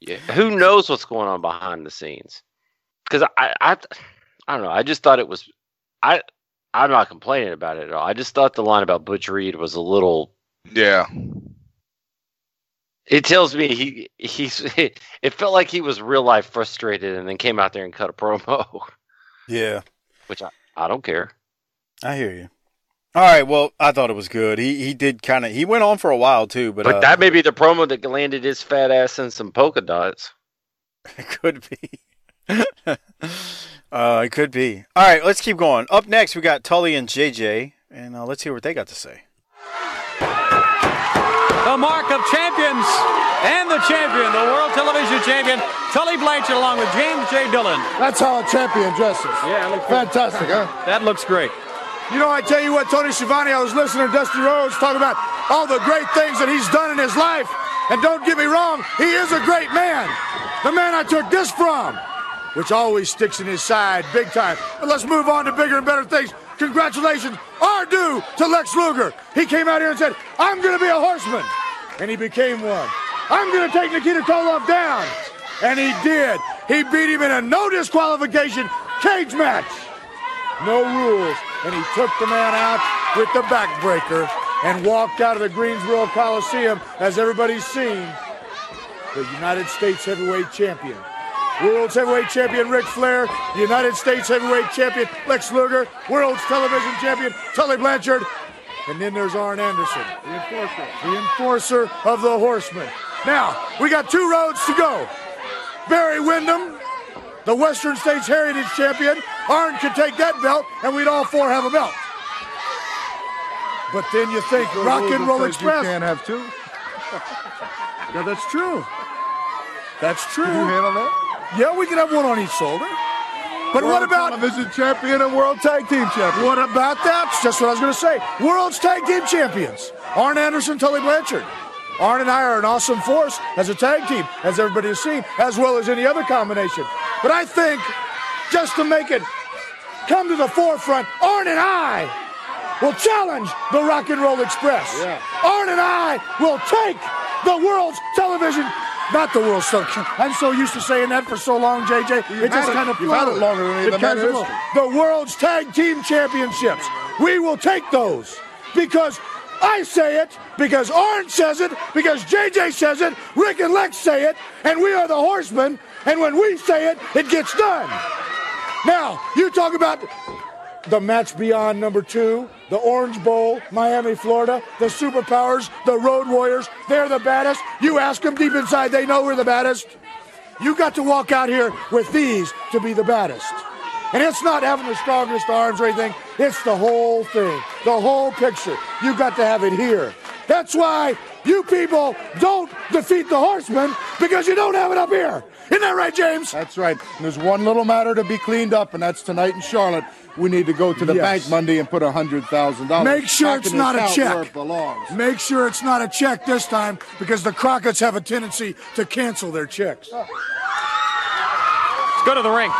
[0.00, 2.42] yeah, who knows what's going on behind the scenes?
[3.08, 3.76] Because I, I,
[4.48, 4.70] I don't know.
[4.70, 5.48] I just thought it was.
[6.02, 6.22] I
[6.74, 8.06] I'm not complaining about it at all.
[8.06, 10.32] I just thought the line about Butch Reed was a little.
[10.72, 11.06] Yeah.
[13.10, 14.66] It tells me he he's.
[15.22, 18.08] It felt like he was real life frustrated, and then came out there and cut
[18.08, 18.80] a promo,
[19.48, 19.82] Yeah,
[20.28, 21.32] which I, I don't care.
[22.02, 22.48] I hear you.
[23.14, 24.58] All right, well, I thought it was good.
[24.58, 27.00] He he did kind of he went on for a while too, but, But uh,
[27.00, 30.32] that may be the promo that landed his fat ass in some polka dots.
[31.18, 31.90] it could be.
[33.90, 34.84] uh, it could be.
[34.94, 35.86] All right, let's keep going.
[35.90, 38.94] Up next, we got Tully and JJ, and uh, let's hear what they got to
[38.94, 39.22] say.
[41.70, 42.20] The mark of
[42.80, 45.58] champions and the champion, the world television champion,
[45.92, 47.50] Tully Blanchard, along with James J.
[47.50, 47.80] Dillon.
[47.98, 49.24] That's how a champion dresses.
[49.44, 50.68] Yeah, look Fantastic, huh?
[50.86, 51.50] That looks great.
[52.12, 54.96] You know, I tell you what, Tony Schiavone, I was listening to Dusty Rhodes talk
[54.96, 55.16] about
[55.48, 57.48] all the great things that he's done in his life.
[57.88, 60.06] And don't get me wrong, he is a great man.
[60.64, 61.96] The man I took this from,
[62.54, 64.58] which always sticks in his side big time.
[64.80, 66.34] But let's move on to bigger and better things.
[66.58, 69.14] Congratulations are due to Lex Luger.
[69.34, 71.44] He came out here and said, I'm going to be a horseman.
[72.00, 72.88] And he became one.
[73.28, 75.06] I'm going to take Nikita Koloff down.
[75.62, 76.40] And he did.
[76.66, 78.68] He beat him in a no disqualification
[79.02, 79.70] cage match
[80.64, 81.36] no rules.
[81.64, 82.80] And he took the man out
[83.16, 84.28] with the backbreaker
[84.64, 88.06] and walked out of the Greensboro Coliseum, as everybody's seen,
[89.14, 90.96] the United States Heavyweight Champion.
[91.62, 93.26] World's Heavyweight Champion Ric Flair,
[93.56, 98.22] United States Heavyweight Champion Lex Luger, World's Television Champion Tully Blanchard,
[98.88, 102.88] and then there's Arn Anderson, the enforcer, the enforcer of the Horsemen.
[103.26, 105.08] Now, we got two roads to go.
[105.88, 106.78] Barry Windham,
[107.44, 109.18] the Western States Heritage Champion.
[109.48, 111.92] Arn could take that belt, and we'd all four have a belt.
[113.92, 115.82] But then you think Rock and Roll Express.
[115.82, 116.38] You can't have two.
[118.14, 118.84] Yeah, that's true.
[120.00, 120.44] That's true.
[120.44, 121.54] Can you handle that?
[121.58, 122.86] Yeah, we can have one on each shoulder.
[123.72, 126.44] But what World about television champion and world tag team champion?
[126.44, 127.30] what about that?
[127.30, 128.18] That's just what I was going to say.
[128.44, 129.92] World's Tag Team Champions.
[130.16, 131.44] Arn Anderson, Tully Blanchard.
[132.00, 135.24] Arn and I are an awesome force as a tag team, as everybody has seen,
[135.38, 136.84] as well as any other combination.
[137.22, 137.80] But I think,
[138.50, 139.22] just to make it
[140.08, 142.10] come to the forefront, Arn and I
[142.82, 144.90] will challenge the Rock and Roll Express.
[144.98, 145.22] Yeah.
[145.44, 146.98] Arn and I will take
[147.44, 148.66] the world's television.
[149.12, 150.04] Not the world's television.
[150.18, 152.28] I'm so used to saying that for so long, JJ.
[152.30, 153.98] You've it just it- kind of you've had it longer than any of It the
[153.98, 156.86] kind in of The world's tag team championships.
[157.20, 158.38] We will take those
[158.74, 159.18] because
[159.62, 164.24] I say it, because Arn says it, because JJ says it, Rick and Lex say
[164.24, 165.78] it, and we are the horsemen.
[166.06, 167.88] And when we say it, it gets done.
[168.86, 170.02] Now, you talk about
[170.88, 176.68] the match beyond number two, the Orange Bowl, Miami, Florida, the Superpowers, the Road Warriors.
[176.88, 177.60] They're the baddest.
[177.80, 179.86] You ask them deep inside, they know we're the baddest.
[180.62, 183.52] You got to walk out here with these to be the baddest.
[184.12, 188.32] And it's not having the strongest arms or anything, it's the whole thing, the whole
[188.32, 188.76] picture.
[189.02, 190.12] You got to have it here.
[190.48, 195.44] That's why you people don't defeat the horsemen because you don't have it up here.
[195.66, 196.50] Isn't that right, James?
[196.50, 196.96] That's right.
[197.16, 200.02] And there's one little matter to be cleaned up, and that's tonight in Charlotte.
[200.40, 201.22] We need to go to the Yes.
[201.22, 203.04] bank Monday and put a hundred thousand dollars.
[203.04, 204.34] Make sure it's not a check.
[204.34, 205.10] Where it belongs.
[205.12, 209.04] Make sure it's not a check this time because the Crockett's have a tendency to
[209.04, 210.10] cancel their checks.
[210.12, 210.28] Let's
[212.24, 212.70] go to the ring.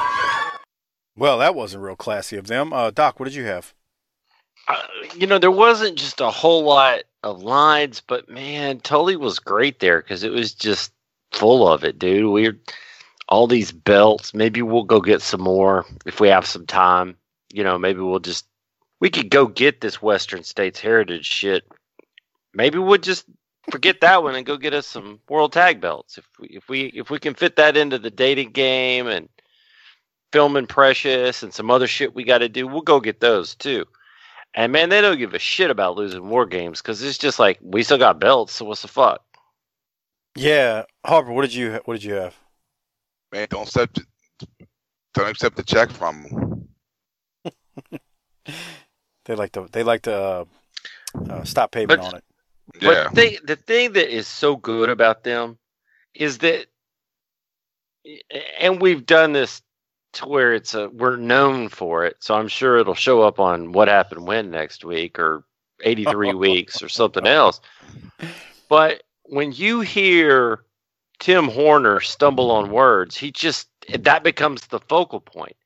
[1.17, 2.73] Well, that wasn't real classy of them.
[2.73, 3.75] Uh, Doc, what did you have?
[4.69, 4.83] uh,
[5.17, 9.81] you know, there wasn't just a whole lot of lines, but man, Tully was great
[9.81, 10.93] there because it was just
[11.33, 12.31] full of it, dude.
[12.33, 12.59] We're
[13.29, 14.33] all these belts.
[14.33, 17.17] Maybe we'll go get some more if we have some time.
[17.53, 18.47] You know, maybe we'll just
[19.01, 21.65] we could go get this Western States Heritage shit.
[22.55, 23.25] Maybe we'll just
[23.71, 26.85] forget that one and go get us some World Tag Belts if we if we
[26.87, 29.29] if we can fit that into the dating game and
[30.33, 32.67] filming Precious and some other shit we got to do.
[32.67, 33.85] We'll go get those too.
[34.55, 37.59] And man, they don't give a shit about losing war games because it's just like
[37.63, 38.55] we still got belts.
[38.55, 39.23] So what's the fuck?
[40.37, 42.37] Yeah, Harper, what did you what did you have?
[43.33, 44.01] Man, don't accept
[45.15, 46.50] don't accept the check from them.
[49.27, 50.45] They like to they like to uh,
[51.29, 52.25] uh, stop payment But- on it.
[52.81, 53.05] Yeah.
[53.05, 55.59] But they, the thing that is so good about them
[56.15, 56.67] is that,
[58.61, 59.61] and we've done this
[60.15, 62.17] to where it's a we're known for it.
[62.21, 65.45] So I'm sure it'll show up on what happened when next week or
[65.83, 67.61] 83 weeks or something else.
[68.69, 70.61] But when you hear
[71.19, 73.69] Tim Horner stumble on words, he just
[73.99, 75.57] that becomes the focal point.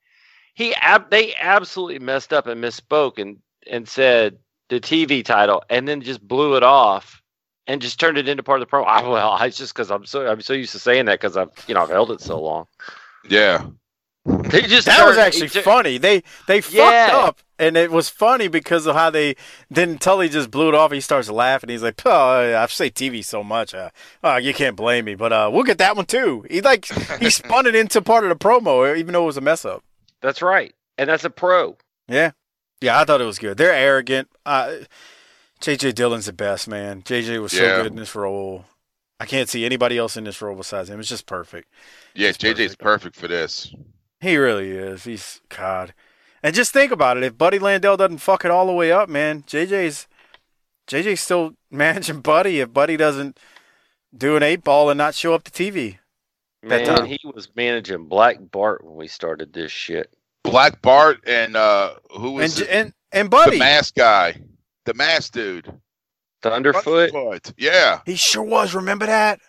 [0.55, 3.37] He ab- they absolutely messed up and misspoke and
[3.69, 4.37] and said
[4.69, 7.21] the TV title and then just blew it off
[7.67, 8.85] and just turned it into part of the promo.
[8.87, 11.49] I, well, it's just because I'm so I'm so used to saying that because I've
[11.67, 12.65] you know I've held it so long.
[13.29, 13.67] Yeah.
[14.25, 15.99] They just That was actually it funny.
[15.99, 19.35] They they fucked up, and it was funny because of how they.
[19.69, 20.91] Then Tully just blew it off.
[20.91, 21.69] He starts laughing.
[21.69, 23.75] He's like, "Oh, I've say TV so much.
[23.75, 23.91] Uh,
[24.23, 26.87] oh, you can't blame me, but uh, we'll get that one too." He like
[27.19, 29.83] he spun it into part of the promo, even though it was a mess up.
[30.25, 31.77] That's right, and that's a pro.
[32.07, 32.31] Yeah,
[32.81, 33.57] yeah, I thought it was good.
[33.57, 34.27] They're arrogant.
[34.45, 34.77] Uh,
[35.61, 37.03] JJ Dillon's the best man.
[37.03, 37.77] JJ was so Yeah.
[37.83, 38.65] good in this role.
[39.19, 40.99] I can't see anybody else in this role besides him.
[40.99, 41.69] It's just perfect.
[42.15, 43.73] Yeah, It's JJ's perfect for this.
[44.19, 45.03] He really is.
[45.03, 45.93] He's God.
[46.43, 47.23] And just think about it.
[47.23, 50.07] If Buddy Landel doesn't fuck it all the way up, man, JJ's
[50.87, 53.39] JJ's still managing Buddy if Buddy doesn't
[54.15, 55.99] do an eight ball and not show up to TV.
[56.65, 57.05] That Man, time.
[57.05, 60.13] he was managing Black Bart when we started this shit.
[60.43, 62.71] Black Bart and uh who was And it?
[62.73, 64.41] and and the Buddy, mask guy.
[64.85, 65.71] The mask dude.
[66.43, 67.11] Thunderfoot.
[67.11, 67.53] Thunderfoot.
[67.57, 68.01] Yeah.
[68.05, 68.73] he sure was.
[68.75, 69.39] Remember that?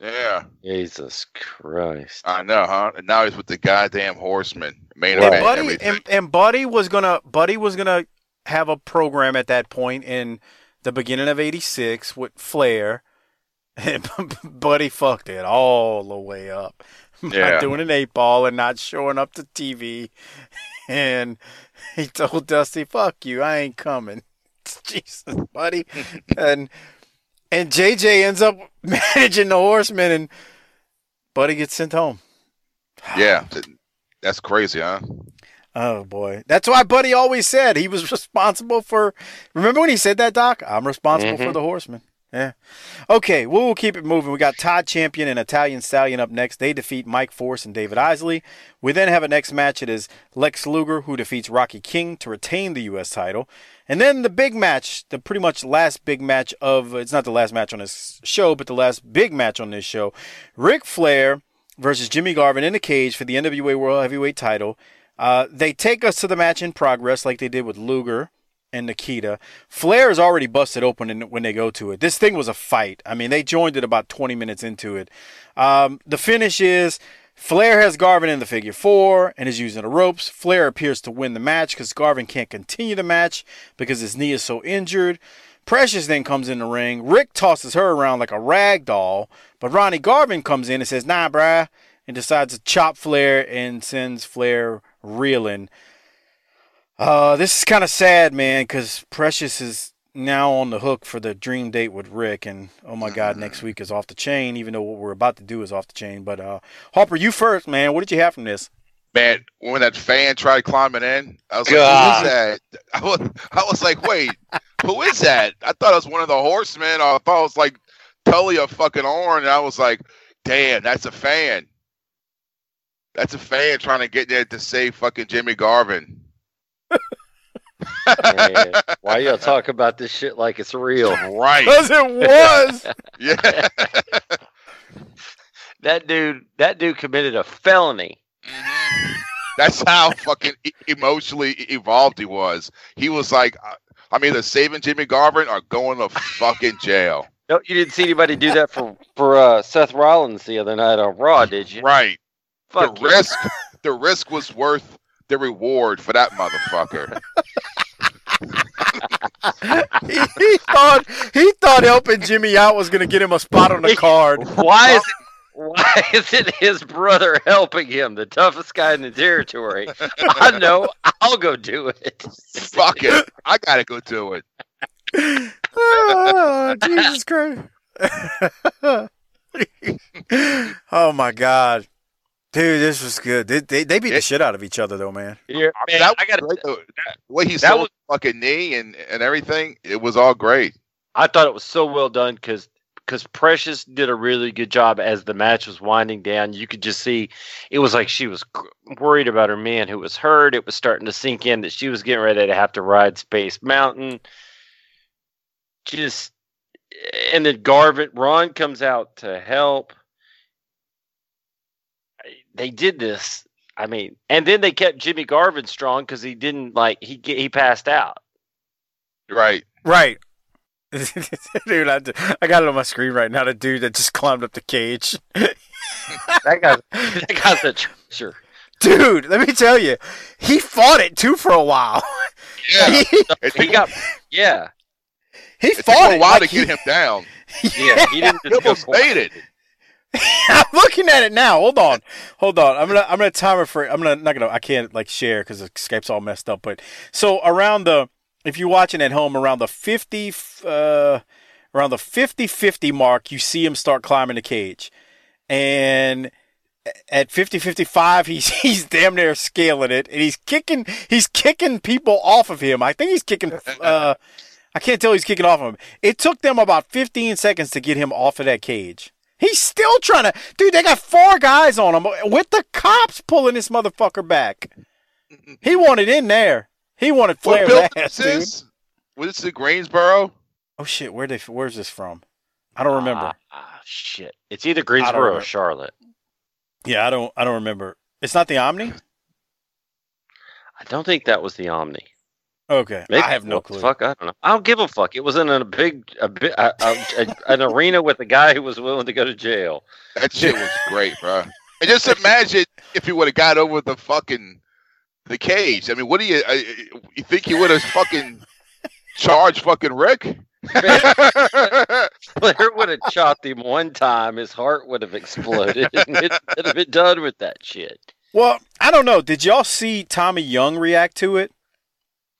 [0.00, 0.44] Yeah.
[0.64, 2.22] Jesus Christ.
[2.24, 2.92] I know, huh?
[2.96, 4.74] And now he's with the goddamn horseman.
[4.96, 5.26] Main Right.
[5.28, 5.88] event Buddy everything.
[5.88, 8.06] and, and Buddy was gonna Buddy was gonna
[8.46, 10.40] have a program at that point in
[10.82, 13.02] the beginning of '86 with Flair,
[14.44, 16.82] Buddy fucked it all the way up
[17.22, 17.60] by Yeah.
[17.60, 20.10] doing an eight ball and not showing up to TV,
[20.88, 21.36] and
[21.96, 24.22] he told Dusty, "Fuck you, I ain't coming."
[24.84, 25.84] Jesus, Buddy,
[26.36, 26.68] and
[27.50, 30.28] and JJ ends up managing the Horsemen, and
[31.34, 32.20] Buddy gets sent home.
[33.16, 33.46] Yeah.
[34.22, 35.00] That's crazy, huh?
[35.74, 39.14] Oh boy, that's why Buddy always said he was responsible for.
[39.54, 40.62] Remember when he said that, Doc?
[40.66, 41.52] I'm responsible for Mhm.
[41.54, 42.02] the Horsemen.
[42.32, 42.52] Yeah.
[43.08, 44.30] Okay, well, keep it moving.
[44.30, 46.58] We got Todd Champion and Italian Stallion up next.
[46.58, 48.44] They defeat Mike Force and David Isley.
[48.80, 49.82] We then have a next match.
[49.82, 53.10] It is Lex Luger who defeats Rocky King to retain the U.S.
[53.10, 53.48] title.
[53.88, 57.32] And then the big match, the pretty much last big match of, it's not the
[57.32, 60.12] last match on this show, but the last big match on this show.
[60.56, 61.42] Ric Flair
[61.78, 64.78] versus Jimmy Garvin in a cage for the NWA World Heavyweight title.
[65.18, 68.30] Uh, they take us to the match in progress like they did with Luger
[68.72, 69.38] and Nikita.
[69.68, 72.00] Flair is already busted open when they go to it.
[72.00, 73.02] This thing was a fight.
[73.04, 75.10] I mean, they joined it about 20 minutes into it.
[75.56, 76.98] Um, the finish is
[77.34, 80.28] Flair has Garvin in the figure four and is using the ropes.
[80.28, 83.44] Flair appears to win the match because Garvin can't continue the match
[83.76, 85.18] because his knee is so injured.
[85.64, 87.06] Precious then comes in the ring.
[87.06, 91.06] Rick tosses her around like a rag doll, but Ronnie Garvin comes in and says,
[91.06, 91.68] "Nah, bruh,"
[92.06, 95.68] and decides to chop Flair and sends Flair reeling.
[97.00, 101.18] Uh, this is kind of sad, man, because Precious is now on the hook for
[101.18, 104.54] the dream date with Rick, and oh my God, next week is off the chain.
[104.58, 106.60] Even though what we're about to do is off the chain, but uh,
[106.92, 107.94] Harper, you first, man.
[107.94, 108.68] What did you have from this?
[109.14, 112.20] Man, when that fan tried climbing in, I was like, God.
[112.20, 112.60] who is that?
[112.92, 114.32] I was, I was like, wait,
[114.84, 115.54] who is that?
[115.62, 117.00] I thought it was one of the horsemen.
[117.00, 117.80] I thought it was like
[118.26, 119.44] Tully or fucking Arn.
[119.44, 120.02] And I was like,
[120.44, 121.66] damn, that's a fan.
[123.14, 126.19] That's a fan trying to get there to save fucking Jimmy Garvin.
[128.24, 131.16] Man, why y'all talk about this shit like it's real?
[131.32, 131.64] Right.
[131.64, 132.86] Because it was.
[133.18, 133.68] Yeah.
[135.82, 138.20] That dude, that dude committed a felony.
[139.56, 140.52] That's how fucking
[140.86, 142.70] emotionally evolved he was.
[142.96, 143.76] He was like, uh,
[144.12, 147.26] I'm either saving Jimmy Garvin or going to fucking jail.
[147.48, 150.98] No, you didn't see anybody do that for for uh, Seth Rollins the other night
[150.98, 151.80] on Raw, did you?
[151.80, 152.18] Right.
[152.68, 153.08] Fuck the you.
[153.08, 153.38] risk,
[153.82, 154.98] the risk was worth
[155.30, 157.20] the reward for that motherfucker.
[160.02, 163.96] he, thought he thought helping Jimmy out was gonna get him a spot on the
[163.98, 164.44] card.
[164.56, 165.12] Why is it?
[165.52, 169.88] Why is it his brother helping him, the toughest guy in the territory?
[170.18, 170.88] I know.
[171.20, 172.22] I'll go do it.
[172.54, 173.28] Fuck it.
[173.44, 174.44] I gotta go do it.
[175.76, 177.62] oh, Jesus Christ.
[180.90, 181.86] oh my God.
[182.52, 183.46] Dude, this was good.
[183.46, 185.38] They, they, they beat the shit out of each other though, man.
[185.46, 186.76] Yeah, I mean, man, that I was gotta, great, though.
[186.76, 190.34] the way he that sold was- the fucking knee and, and everything, it was all
[190.34, 190.74] great.
[191.14, 192.68] I thought it was so well done because
[193.06, 196.52] because Precious did a really good job as the match was winding down.
[196.52, 197.30] You could just see
[197.70, 198.44] it was like she was
[199.00, 200.54] worried about her man who was hurt.
[200.54, 203.18] It was starting to sink in that she was getting ready to have to ride
[203.18, 204.20] Space Mountain.
[205.84, 206.32] Just
[207.32, 209.92] and then Garvin Ron comes out to help.
[212.54, 213.46] They did this.
[213.76, 217.48] I mean, and then they kept Jimmy Garvin strong because he didn't like he he
[217.48, 218.18] passed out.
[219.30, 219.64] Right.
[219.84, 220.18] Right.
[220.92, 222.00] dude, I,
[222.42, 223.44] I got it on my screen right now.
[223.44, 225.16] The dude that just climbed up the cage.
[226.44, 228.34] That guy, that guy's a treasure.
[228.80, 229.96] Dude, let me tell you,
[230.38, 232.02] he fought it too for a while.
[232.72, 232.90] Yeah.
[233.02, 233.90] he, It He got
[234.30, 234.68] yeah.
[235.60, 236.20] he it took fought a it.
[236.20, 237.24] while like to get him down.
[237.62, 239.32] Yeah, he didn't He just go almost made it.
[240.48, 241.60] I'm looking at it now.
[241.60, 242.00] Hold on,
[242.38, 242.76] hold on.
[242.76, 243.88] I'm gonna I'm gonna time it for.
[243.88, 244.48] I'm gonna not gonna.
[244.48, 246.62] I can't like share because Skype's all messed up.
[246.62, 246.82] But
[247.12, 248.08] so around the
[248.44, 250.32] if you're watching at home around the 50
[250.64, 251.20] uh
[251.74, 254.90] around the 50 50 mark, you see him start climbing the cage,
[255.48, 256.30] and
[257.10, 262.18] at 50 55 he's he's damn near scaling it and he's kicking he's kicking people
[262.24, 263.52] off of him i think he's kicking
[263.82, 264.14] uh
[264.74, 267.80] i can't tell he's kicking off of him it took them about 15 seconds to
[267.80, 271.78] get him off of that cage he's still trying to dude they got four guys
[271.78, 274.70] on him with the cops pulling this motherfucker back
[275.60, 278.64] he wanted in there he wanted What Flair's ass is dude this?
[279.16, 280.32] Was this the Greensboro?
[280.78, 282.22] oh shit where they where's this from
[282.76, 284.34] i don't remember Ah, ah, shit.
[284.50, 285.40] It's either Greensboro or.
[285.40, 285.94] Charlotte.
[286.86, 288.92] yeah i don't i don't remember it's not the omni
[290.78, 292.06] I don't think that was the Omni.
[292.70, 294.32] Okay Maybe, i have no clue Fuck, I don't know.
[294.42, 295.16] I don't give a fuck.
[295.16, 298.54] It was in a big, a bit, a, a, a, an arena with a guy
[298.54, 299.84] who was willing to go to jail.
[300.16, 301.42] That shit was great, bro.
[301.80, 302.64] And just imagine
[302.94, 304.60] if he would have got over the fucking
[305.26, 305.90] the cage.
[305.90, 306.52] I mean, what do you uh,
[307.16, 308.42] you think he would have fucking
[309.16, 310.38] charged fucking Rick?
[310.72, 314.36] Flair would have chopped him one time.
[314.36, 317.98] His heart would have exploded, and it would have been done with that shit.
[318.32, 319.22] Well, I don't know.
[319.22, 321.52] Did y'all see Tommy Young react to it?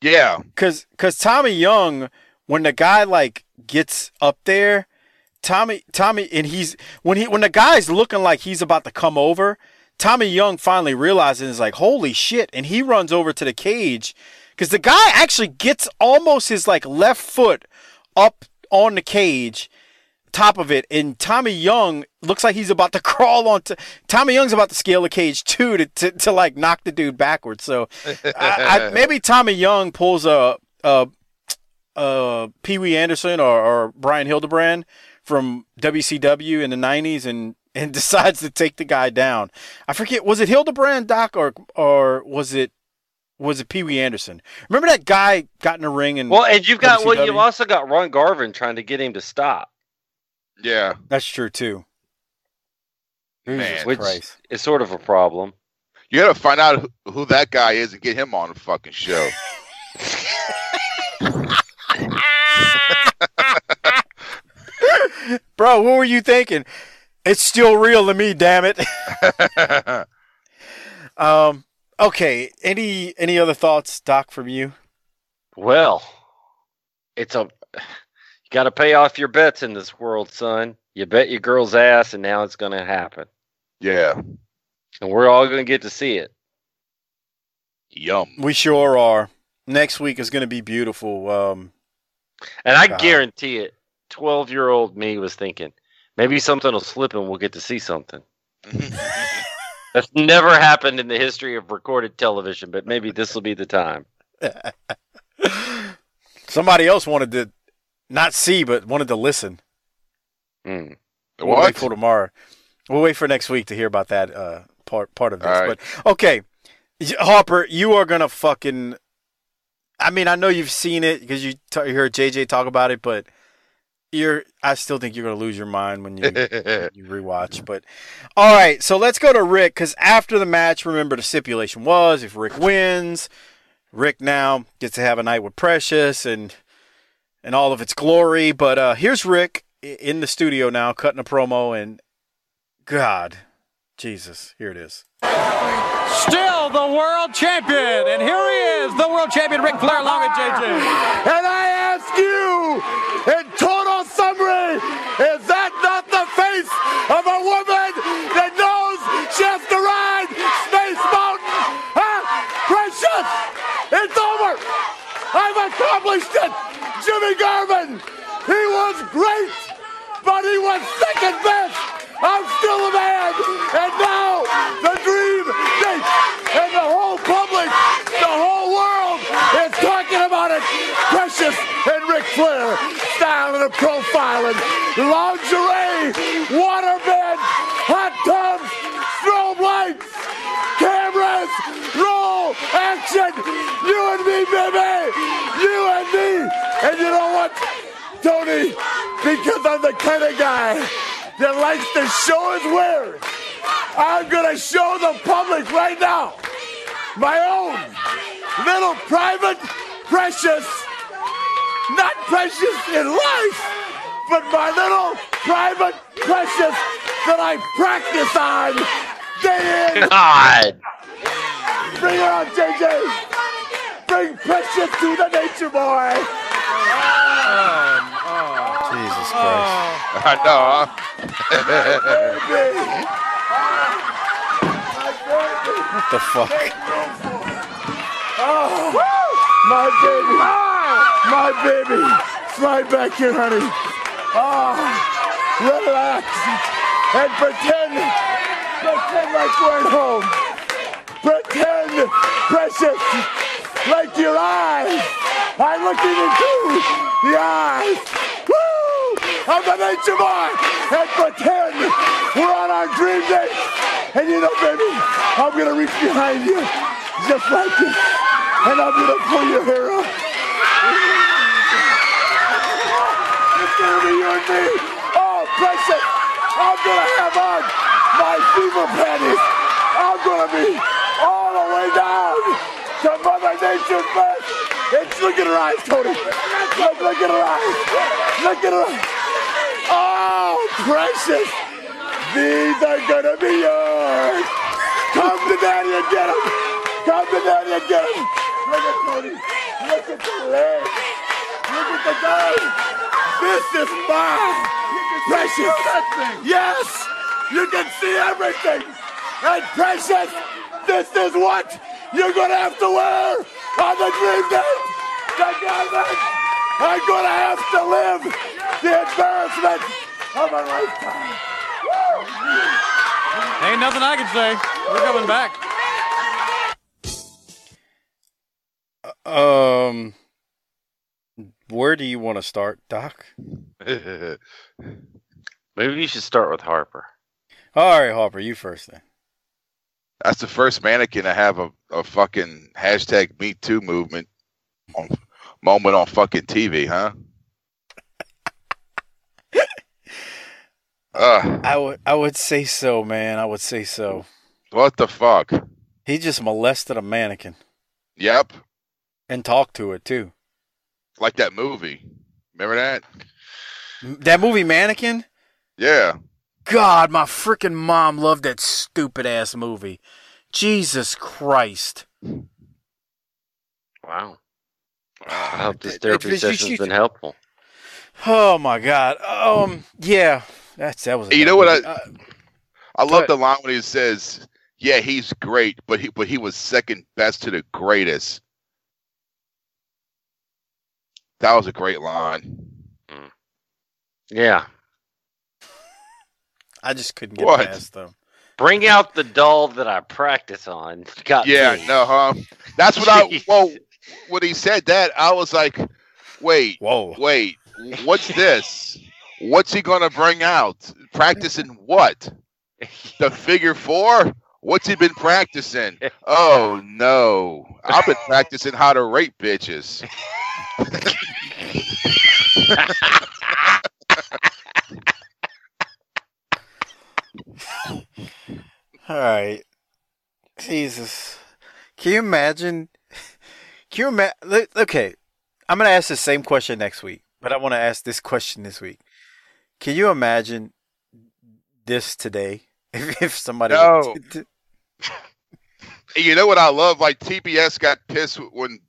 [0.00, 2.08] Yeah, Cause, cause Tommy Young,
[2.46, 4.86] when the guy like gets up there,
[5.42, 9.16] Tommy, Tommy, and he's when he when the guy's looking like he's about to come
[9.16, 9.58] over,
[9.98, 14.14] Tommy Young finally realizes is like, "Holy shit!" and he runs over to the cage,
[14.56, 17.64] cause the guy actually gets almost his like left foot
[18.16, 19.70] up on the cage,
[20.32, 23.74] top of it, and Tommy Young looks like he's about to crawl onto.
[24.08, 27.16] Tommy Young's about to scale the cage too to to, to like knock the dude
[27.16, 27.64] backwards.
[27.64, 31.08] So I, I, maybe Tommy Young pulls a a,
[31.96, 34.86] a Pee Wee Anderson or, or Brian Hildebrand
[35.22, 39.50] from WCW in the '90s and and decides to take the guy down.
[39.86, 42.72] I forget was it Hildebrand Doc or or was it
[43.40, 44.42] was it Pee Wee Anderson?
[44.68, 47.64] Remember that guy got in the ring and Well, and you've got well, you've also
[47.64, 49.70] got Ron Garvin trying to get him to stop,
[50.62, 50.94] yeah.
[51.08, 51.84] that's true too.
[53.46, 54.36] Man, which Christ.
[54.48, 55.54] is sort of a problem.
[56.10, 58.92] You gotta find out who, who that guy is and get him on the fucking
[58.92, 59.28] show.
[65.56, 66.64] Bro, what were you thinking?
[67.24, 68.78] It's still real to me, damn it.
[71.16, 71.64] um
[71.98, 74.72] okay, any any other thoughts, Doc, from you?
[75.56, 76.02] Well,
[77.16, 77.80] it's a you
[78.50, 80.76] got to pay off your bets in this world, son.
[80.94, 83.26] You bet your girl's ass, and now it's going to happen,
[83.80, 84.20] yeah.
[85.00, 86.32] and we're all going to get to see it.
[87.90, 88.28] Yum.
[88.38, 89.30] We sure are.
[89.66, 91.30] Next week is going to be beautiful.
[91.30, 91.72] Um,
[92.64, 93.00] And I God.
[93.00, 93.74] guarantee it,
[94.08, 95.72] twelve-year-old me was thinking
[96.16, 98.20] maybe something will slip, and we'll get to see something.
[99.94, 103.66] That's never happened in the history of recorded television, but maybe this will be the
[103.66, 104.06] time.
[106.48, 107.50] somebody else wanted to
[108.10, 109.60] not see, but wanted to listen.
[110.66, 110.96] Mm.
[111.40, 112.28] We'll wait for tomorrow.
[112.88, 115.46] We'll wait for next week to hear about that uh, part part of this.
[115.46, 115.78] Right.
[116.04, 116.42] But okay,
[117.18, 118.96] Harper, you are gonna fucking.
[119.98, 122.90] I mean, I know you've seen it because you, t- you heard JJ talk about
[122.90, 123.26] it, but
[124.12, 124.44] you're.
[124.62, 126.24] I still think you're gonna lose your mind when you
[126.94, 127.64] you rewatch.
[127.64, 127.84] But
[128.36, 132.22] all right, so let's go to Rick because after the match, remember the stipulation was
[132.22, 133.28] if Rick wins,
[133.92, 136.54] Rick now gets to have a night with Precious, and
[137.42, 138.52] in all of its glory.
[138.52, 142.00] But uh, here's Rick in the studio now, cutting a promo, and
[142.84, 143.38] God,
[143.96, 145.04] Jesus, here it is.
[146.26, 150.36] Still the world champion, and here he is, the world champion Ric Flair, along with
[150.36, 150.64] JJ.
[150.66, 151.64] And I
[151.96, 152.82] ask you,
[153.30, 154.76] in total summary,
[155.22, 156.72] is that not the face
[157.08, 157.90] of a woman
[158.36, 158.98] that knows
[159.32, 160.28] she has to ride
[160.68, 161.56] Space Mountain?
[161.94, 162.20] Huh?
[162.68, 163.28] Precious!
[163.92, 164.90] It's over!
[165.60, 166.52] Accomplished it!
[167.04, 168.00] Jimmy Garvin!
[168.46, 169.52] He was great,
[170.24, 171.76] but he was second best!
[172.22, 173.32] I'm still a man!
[173.76, 174.44] And now,
[174.84, 175.44] the dream
[175.84, 176.06] date!
[176.56, 177.68] And the whole public,
[178.08, 179.20] the whole world
[179.64, 180.62] is talking about it!
[181.12, 181.56] Precious
[181.88, 182.76] and Ric Flair,
[183.16, 184.56] styling and profiling,
[184.96, 186.12] lingerie,
[186.56, 187.38] waterbed,
[187.88, 188.68] hot tubs,
[189.20, 190.08] strobe lights,
[190.78, 191.52] cameras,
[191.96, 193.32] roll, action,
[193.86, 194.92] you and me, baby,
[195.62, 197.29] you and me.
[197.40, 198.70] And you know what, Tony?
[199.24, 200.74] Because I'm the kind of guy
[201.38, 203.20] that likes to show his wares.
[203.96, 206.34] I'm gonna show the public right now
[207.16, 207.76] my own
[208.64, 209.58] little private
[210.06, 210.66] precious,
[211.96, 213.58] not precious in life,
[214.28, 216.76] but my little private precious
[217.26, 218.76] that I practice on
[219.42, 220.08] day in.
[220.08, 220.80] God.
[222.00, 224.06] Bring it on, JJ.
[224.08, 226.49] Bring precious to the nature boy.
[228.90, 229.74] Jesus Christ.
[230.26, 230.86] I know.
[235.90, 236.50] What the fuck?
[238.38, 238.92] Oh,
[239.68, 240.38] my baby.
[241.30, 242.02] My baby.
[242.54, 243.66] Slide back here, honey.
[244.32, 244.78] Oh,
[245.60, 246.26] relax
[247.14, 247.98] and pretend,
[248.80, 250.22] pretend like we're at home.
[251.22, 252.08] Pretend,
[252.48, 253.00] precious,
[253.90, 255.19] like your eyes.
[255.60, 256.52] I'm looking into
[257.20, 258.00] the eyes.
[258.48, 259.12] Woo!
[259.44, 260.48] I'm the nature boy.
[260.88, 261.76] And pretend
[262.32, 263.52] we're on our dream date.
[264.16, 264.88] And you know, baby,
[265.36, 266.64] I'm gonna reach behind you,
[267.28, 270.08] just like this, and I'm gonna pull your hair up.
[273.60, 274.64] It's gonna be you and me.
[275.12, 276.04] Oh, precious.
[276.56, 277.60] I'm gonna have on
[278.16, 279.44] my fever panties.
[279.92, 280.72] I'm gonna be
[281.20, 282.40] all the way down
[283.04, 284.79] to Mother Nature's best.
[284.92, 286.10] It's look at her eyes, Tony.
[286.10, 287.78] Look, look at her eyes.
[288.42, 289.06] Look at her eyes.
[289.86, 291.50] Oh, precious.
[292.34, 294.46] These are gonna be yours.
[295.14, 296.42] Come to daddy and get them.
[297.06, 298.18] Come to daddy and get them.
[298.70, 299.34] Look at Tony.
[299.34, 300.94] Look at the legs.
[301.70, 302.58] Look at the gun.
[303.46, 304.58] This is mine.
[305.30, 305.76] Precious.
[306.42, 306.86] Yes.
[307.52, 308.82] You can see everything.
[309.42, 310.30] And precious,
[310.86, 311.80] this is what
[312.12, 314.79] you're gonna have to wear on the dream date.
[315.40, 316.04] The garment.
[316.80, 318.22] I'm gonna have to live
[318.82, 319.80] the embarrassment
[320.36, 321.32] of a lifetime.
[323.64, 324.54] Ain't nothing I can say.
[324.90, 325.56] We're coming back.
[329.24, 330.12] Um,
[331.70, 333.24] where do you want to start, Doc?
[333.86, 334.38] Maybe
[335.76, 337.06] you should start with Harper.
[337.74, 339.00] All right, Harper, you first then.
[340.22, 344.28] That's the first mannequin to have a, a fucking hashtag Me Too movement
[344.94, 345.08] on,
[345.62, 347.12] moment on fucking TV, huh?
[351.14, 353.38] uh, I would, I would say so, man.
[353.38, 354.24] I would say so.
[354.70, 355.52] what the fuck?
[356.04, 357.54] He just molested a mannequin
[358.16, 358.52] Yep,
[359.28, 360.32] and talked to it too.
[361.20, 362.02] like that movie.
[362.54, 363.04] Remember that?
[364.02, 365.24] That movie, Mannequin.
[365.76, 366.14] Yeah.
[366.64, 370.00] God, my freaking mom loved that stupid ass movie.
[370.52, 372.06] Jesus Christ.
[374.06, 374.38] Wow.
[375.26, 375.32] I
[375.64, 377.34] hope this therapy it- you- session's you- been helpful.
[378.26, 379.20] Oh my God.
[379.22, 379.84] Um.
[379.98, 380.42] Yeah.
[380.76, 381.28] That's that was.
[381.28, 381.86] a You dumb know what movie.
[381.86, 381.98] I- Uh,
[382.96, 384.46] I love the line when he says,
[384.78, 388.42] "Yeah, he's great, but he but he was second best to the greatest."
[391.40, 392.66] That was a great line.
[394.30, 394.66] Yeah.
[396.82, 397.66] I just couldn't get What?
[397.66, 398.14] past them.
[398.56, 401.04] Bring out the doll that I practice on.
[401.24, 401.86] Got Yeah, me.
[401.86, 402.34] no, huh?
[402.76, 403.22] That's what I.
[403.28, 403.46] Jeez.
[403.48, 403.72] Well,
[404.28, 405.78] when he said that, I was like,
[406.40, 407.14] "Wait, Whoa.
[407.18, 407.56] wait,
[408.04, 408.98] what's this?
[409.40, 410.92] What's he gonna bring out?
[411.12, 412.32] Practicing what?
[413.18, 414.32] The figure four?
[414.60, 415.98] What's he been practicing?
[416.26, 420.08] Oh no, I've been practicing how to rape bitches."
[429.08, 429.64] All right.
[430.58, 431.38] Jesus.
[431.96, 432.88] Can you imagine?
[433.90, 434.66] Can you imagine?
[434.76, 435.14] Okay,
[435.68, 437.22] I'm gonna ask the same question next week.
[437.40, 439.00] But I want to ask this question this week.
[439.78, 440.72] Can you imagine
[441.86, 442.62] this today?
[442.92, 444.16] If, if somebody No.
[446.16, 446.98] And you know what I love?
[446.98, 448.80] Like TBS got pissed when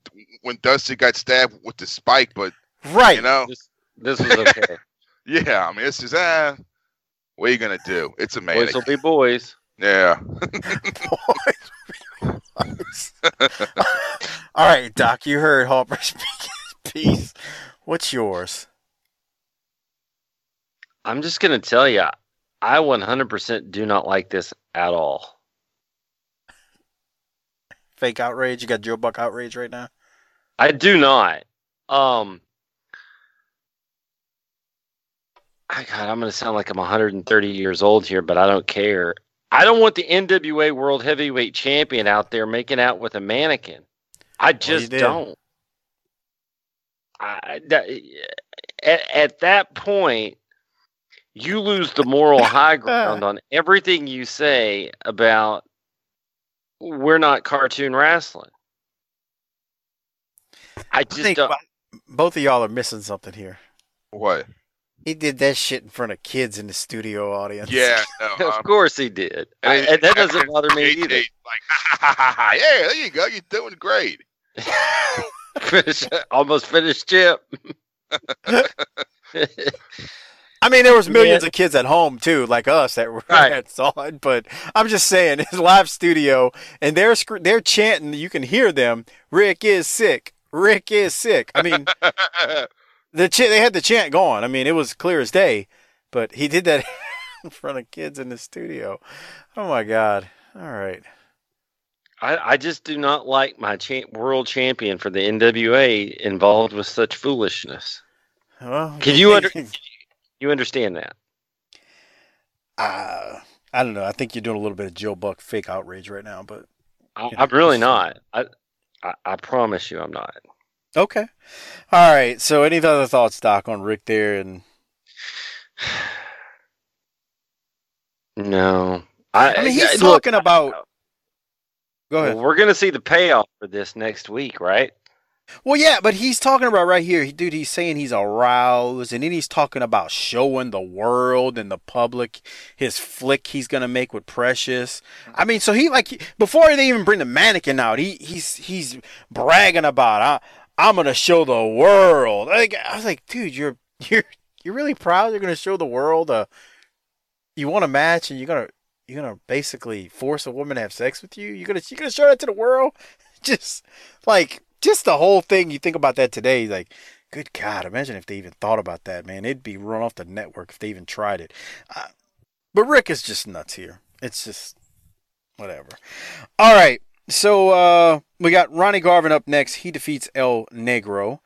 [0.41, 2.51] when Dusty got stabbed with the spike, but
[2.91, 4.77] right, you know, This, this was okay.
[5.27, 5.67] yeah.
[5.67, 6.57] I mean, it's just ah,
[7.35, 8.11] what are you gonna do?
[8.17, 8.65] It's amazing.
[8.65, 9.55] boys will be boys.
[9.77, 10.19] Yeah.
[14.55, 17.33] All right, Doc, you heard Harper speak his piece.
[17.83, 18.67] What's yours?
[21.03, 22.03] I'm just gonna tell you,
[22.61, 25.39] I 100% do not like this at all.
[27.97, 28.61] Fake outrage.
[28.61, 29.87] You got Joe Buck outrage right now.
[30.59, 31.43] I do not.
[31.89, 32.41] Um,
[35.69, 39.15] I God, I'm gonna sound like I'm 130 years old here, but I don't care.
[39.51, 43.83] I don't want the NWA World Heavyweight Champion out there making out with a mannequin.
[44.39, 44.99] I just did.
[44.99, 45.37] don't.
[47.19, 47.87] I, that,
[48.81, 50.37] at, at that point,
[51.33, 55.63] you lose the moral high ground on everything you say about
[56.79, 58.49] we're not cartoon wrestling.
[60.91, 61.53] I I just think don't.
[62.07, 63.59] both of y'all are missing something here.
[64.11, 64.47] What?
[65.03, 67.71] He did that shit in front of kids in the studio audience.
[67.71, 68.01] Yeah.
[68.39, 71.15] No, of um, course he did, I- and- and that doesn't bother me AJ, either.
[71.15, 73.25] Like, ha, ha, ha, ha, yeah, there you go.
[73.25, 74.21] You're doing great.
[75.59, 77.41] Finish, almost finished Chip.
[80.63, 83.49] I mean, there was millions of kids at home too, like us, that were Right.
[83.49, 84.21] that saw it.
[84.21, 84.45] But
[84.75, 88.13] I'm just saying, it's live studio, and they're scr- they're chanting.
[88.13, 89.05] You can hear them.
[89.31, 90.33] Ric is sick.
[90.51, 91.51] Ric is sick.
[91.55, 91.85] I mean,
[93.13, 94.43] the ch- they had the chant going.
[94.43, 95.67] I mean, it was clear as day.
[96.11, 96.85] But he did that
[97.43, 98.99] in front of kids in the studio.
[99.55, 100.29] Oh my god!
[100.55, 101.03] All right.
[102.21, 106.85] I, I just do not like my cha- world champion for the NWA involved with
[106.85, 108.03] such foolishness.
[108.61, 109.49] Well, Can you under,
[110.39, 111.15] you understand that?
[112.77, 113.39] Uh,
[113.73, 114.03] I don't know.
[114.03, 116.65] I think you're doing a little bit of Joe Buck fake outrage right now, but
[117.15, 118.19] I, I'm really not.
[118.33, 118.45] I,
[119.03, 120.35] I I promise you, I'm not.
[120.95, 121.25] Okay.
[121.91, 122.39] All right.
[122.41, 124.39] So, any other thoughts, Doc, on Ric there?
[124.39, 124.61] And
[128.37, 130.87] No, I, I mean, he's look, talking about.
[132.11, 132.37] Go ahead.
[132.37, 134.91] We're gonna see the payoff for this next week, right?
[135.65, 137.51] Well, yeah, but he's talking about right here, dude.
[137.51, 142.41] He's saying he's aroused, and then he's talking about showing the world and the public
[142.75, 145.01] his flick he's gonna make with Precious.
[145.35, 148.97] I mean, so he like before they even bring the mannequin out, he he's he's
[149.29, 150.39] bragging about I
[150.77, 152.47] I'm gonna show the world.
[152.47, 153.77] Like I was like, dude, you're
[154.09, 154.23] you're
[154.63, 155.31] you're really proud.
[155.31, 156.29] You're gonna show the world.
[156.31, 156.45] Uh,
[157.55, 158.67] you want a match, and you're gonna
[159.07, 161.51] you're gonna basically force a woman to have sex with you.
[161.53, 162.93] You're gonna you're gonna show that to the world.
[163.43, 163.85] Just
[164.27, 165.71] like just the whole thing.
[165.71, 166.93] You think about that today, like,
[167.31, 169.45] good God, imagine if they even thought about that, man.
[169.45, 171.53] It'd be run off the network if they even tried it.
[171.95, 172.07] Uh,
[172.73, 173.99] but Ric is just nuts here.
[174.21, 174.77] It's just
[175.57, 175.89] whatever.
[176.59, 179.75] All right, so uh, we got Ronnie Garvin up next.
[179.75, 181.39] He defeats El Negro.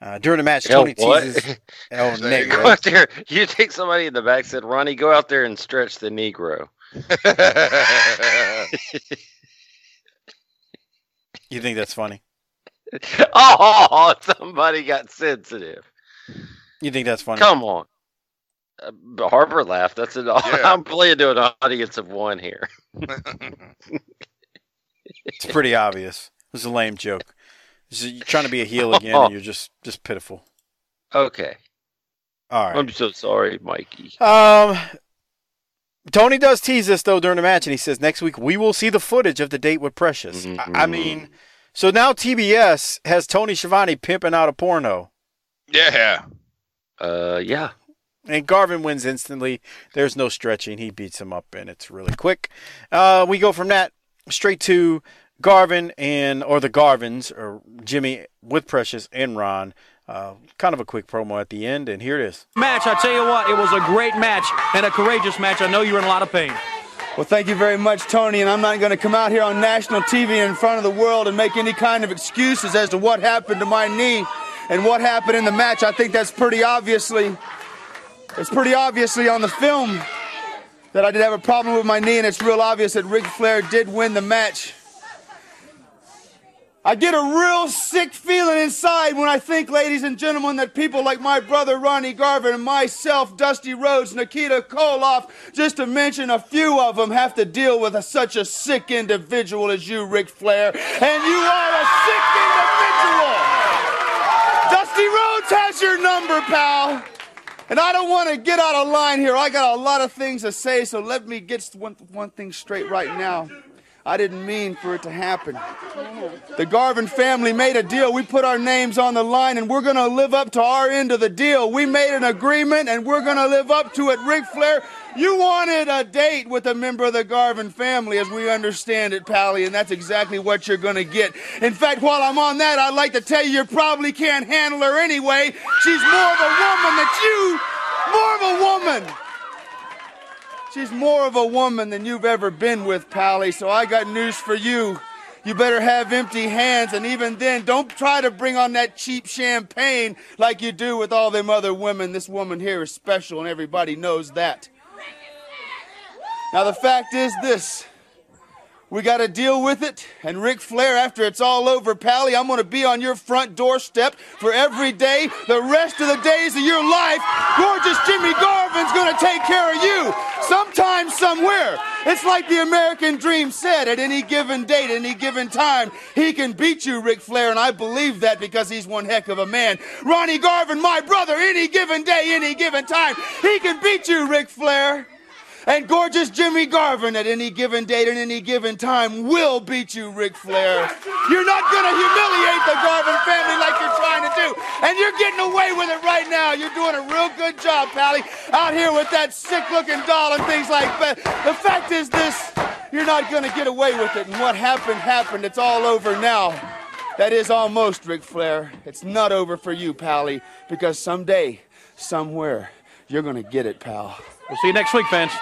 [0.00, 1.22] Uh, during the match, El Tony what?
[1.24, 1.58] teases
[1.90, 2.70] El There you Go Negro.
[2.70, 3.08] out there.
[3.28, 4.44] You take somebody in the back.
[4.44, 6.68] Said Ronnie, go out there and stretch the Negro.
[11.50, 12.22] You think that's funny?
[13.34, 15.84] oh, somebody got sensitive.
[16.82, 17.40] You think that's funny?
[17.40, 17.86] Come on.
[18.82, 19.96] Uh, Harper laughed.
[19.96, 20.26] That's it.
[20.28, 22.68] I'm playing to an audience of one here.
[25.24, 26.30] It's pretty obvious.
[26.48, 27.34] It was a lame joke.
[27.90, 30.44] This You're trying to be a heel again, and you're just just pitiful.
[31.14, 31.56] Okay.
[32.50, 32.76] All right.
[32.76, 34.12] I'm so sorry, Mikey.
[34.20, 34.78] Um,
[36.10, 38.72] Tony does tease this though during the match, and he says next week we will
[38.72, 40.46] see the footage of the date with Precious.
[40.46, 41.30] I, I mean,
[41.72, 45.10] so now TBS has Tony Schiavone pimping out a porno,
[45.70, 46.22] yeah.
[47.00, 47.70] Uh, yeah.
[48.26, 49.60] and Garvin wins instantly.
[49.94, 52.48] There's no stretching; he beats him up, and it's really quick.
[52.90, 53.92] Uh, we go from that
[54.30, 55.02] straight to
[55.40, 59.74] Garvin and or the Garvins or Jimmy with Precious and Ron.
[60.06, 62.46] Uh, kind of a quick promo at the end, and here it is.
[62.56, 65.60] Match, I tell you what, it was a great match and a courageous match.
[65.60, 66.52] I know you're in a lot of pain.
[67.18, 68.40] Well, thank you very much, Tony.
[68.40, 70.98] And I'm not going to come out here on national TV in front of the
[70.98, 74.24] world and make any kind of excuses as to what happened to my knee
[74.70, 75.82] and what happened in the match.
[75.82, 77.36] I think that's pretty obviously,
[78.38, 80.00] it's pretty obviously on the film
[80.92, 83.24] that I did have a problem with my knee, and it's real obvious that Ric
[83.24, 84.74] Flair did win the match.
[86.84, 91.04] I get a real sick feeling inside when I think, ladies and gentlemen, that people
[91.04, 96.38] like my brother Ronnie Garvin and myself, Dusty Rhodes, Nikita Koloff, just to mention a
[96.38, 100.30] few of them, have to deal with a, such a sick individual as you, Ric
[100.30, 100.68] Flair.
[100.68, 103.36] And you are a sick individual!
[104.70, 107.04] Dusty Rhodes has your number, pal.
[107.70, 109.36] And I don't want to get out of line here.
[109.36, 112.50] I got a lot of things to say, so let me get one, one thing
[112.50, 113.48] straight right now.
[114.08, 115.58] I didn't mean for it to happen.
[116.56, 118.10] The Garvin family made a deal.
[118.10, 120.88] We put our names on the line, and we're going to live up to our
[120.88, 121.70] end of the deal.
[121.70, 124.18] We made an agreement, and we're going to live up to it.
[124.20, 124.82] Ric Flair,
[125.14, 129.26] you wanted a date with a member of the Garvin family, as we understand it,
[129.26, 131.34] Pally, and that's exactly what you're going to get.
[131.60, 134.80] In fact, while I'm on that, I'd like to tell you you probably can't handle
[134.80, 135.52] her anyway.
[135.82, 137.60] She's more of a woman than you.
[138.10, 139.27] More of a woman.
[140.78, 144.36] She's more of a woman than you've ever been with, Pally, so I got news
[144.36, 145.00] for you.
[145.44, 149.26] You better have empty hands, and even then, don't try to bring on that cheap
[149.26, 152.12] champagne like you do with all them other women.
[152.12, 154.68] This woman here is special, and everybody knows that.
[156.52, 157.84] Now, the fact is this
[158.90, 160.06] we got to deal with it.
[160.22, 163.54] And Ric Flair, after it's all over, Pally, I'm going to be on your front
[163.54, 167.20] doorstep for every day, the rest of the days of your life.
[167.58, 170.14] Gorgeous Jimmy Garvin's going to take care of you.
[170.42, 171.78] Sometime, somewhere.
[172.06, 176.52] It's like the American dream said at any given date, any given time, he can
[176.52, 179.78] beat you, Ric Flair, and I believe that because he's one heck of a man.
[180.04, 184.48] Ronnie Garvin, my brother, any given day, any given time, he can beat you, Ric
[184.48, 185.06] Flair.
[185.68, 190.10] And gorgeous Jimmy Garvin at any given date and any given time will beat you,
[190.10, 190.88] Ric Flair.
[191.28, 194.48] You're not going to humiliate the Garvin family like you're trying to do.
[194.82, 196.54] And you're getting away with it right now.
[196.54, 200.42] You're doing a real good job, Pally, out here with that sick looking doll and
[200.46, 201.16] things like that.
[201.44, 202.50] The fact is this
[202.90, 204.26] you're not going to get away with it.
[204.26, 205.44] And what happened, happened.
[205.44, 206.50] It's all over now.
[207.18, 208.72] That is almost, Ric Flair.
[208.86, 210.40] It's not over for you, Pally,
[210.70, 211.60] because someday,
[211.94, 212.70] somewhere,
[213.06, 214.18] you're going to get it, pal.
[214.48, 215.32] We'll see you next week, fans.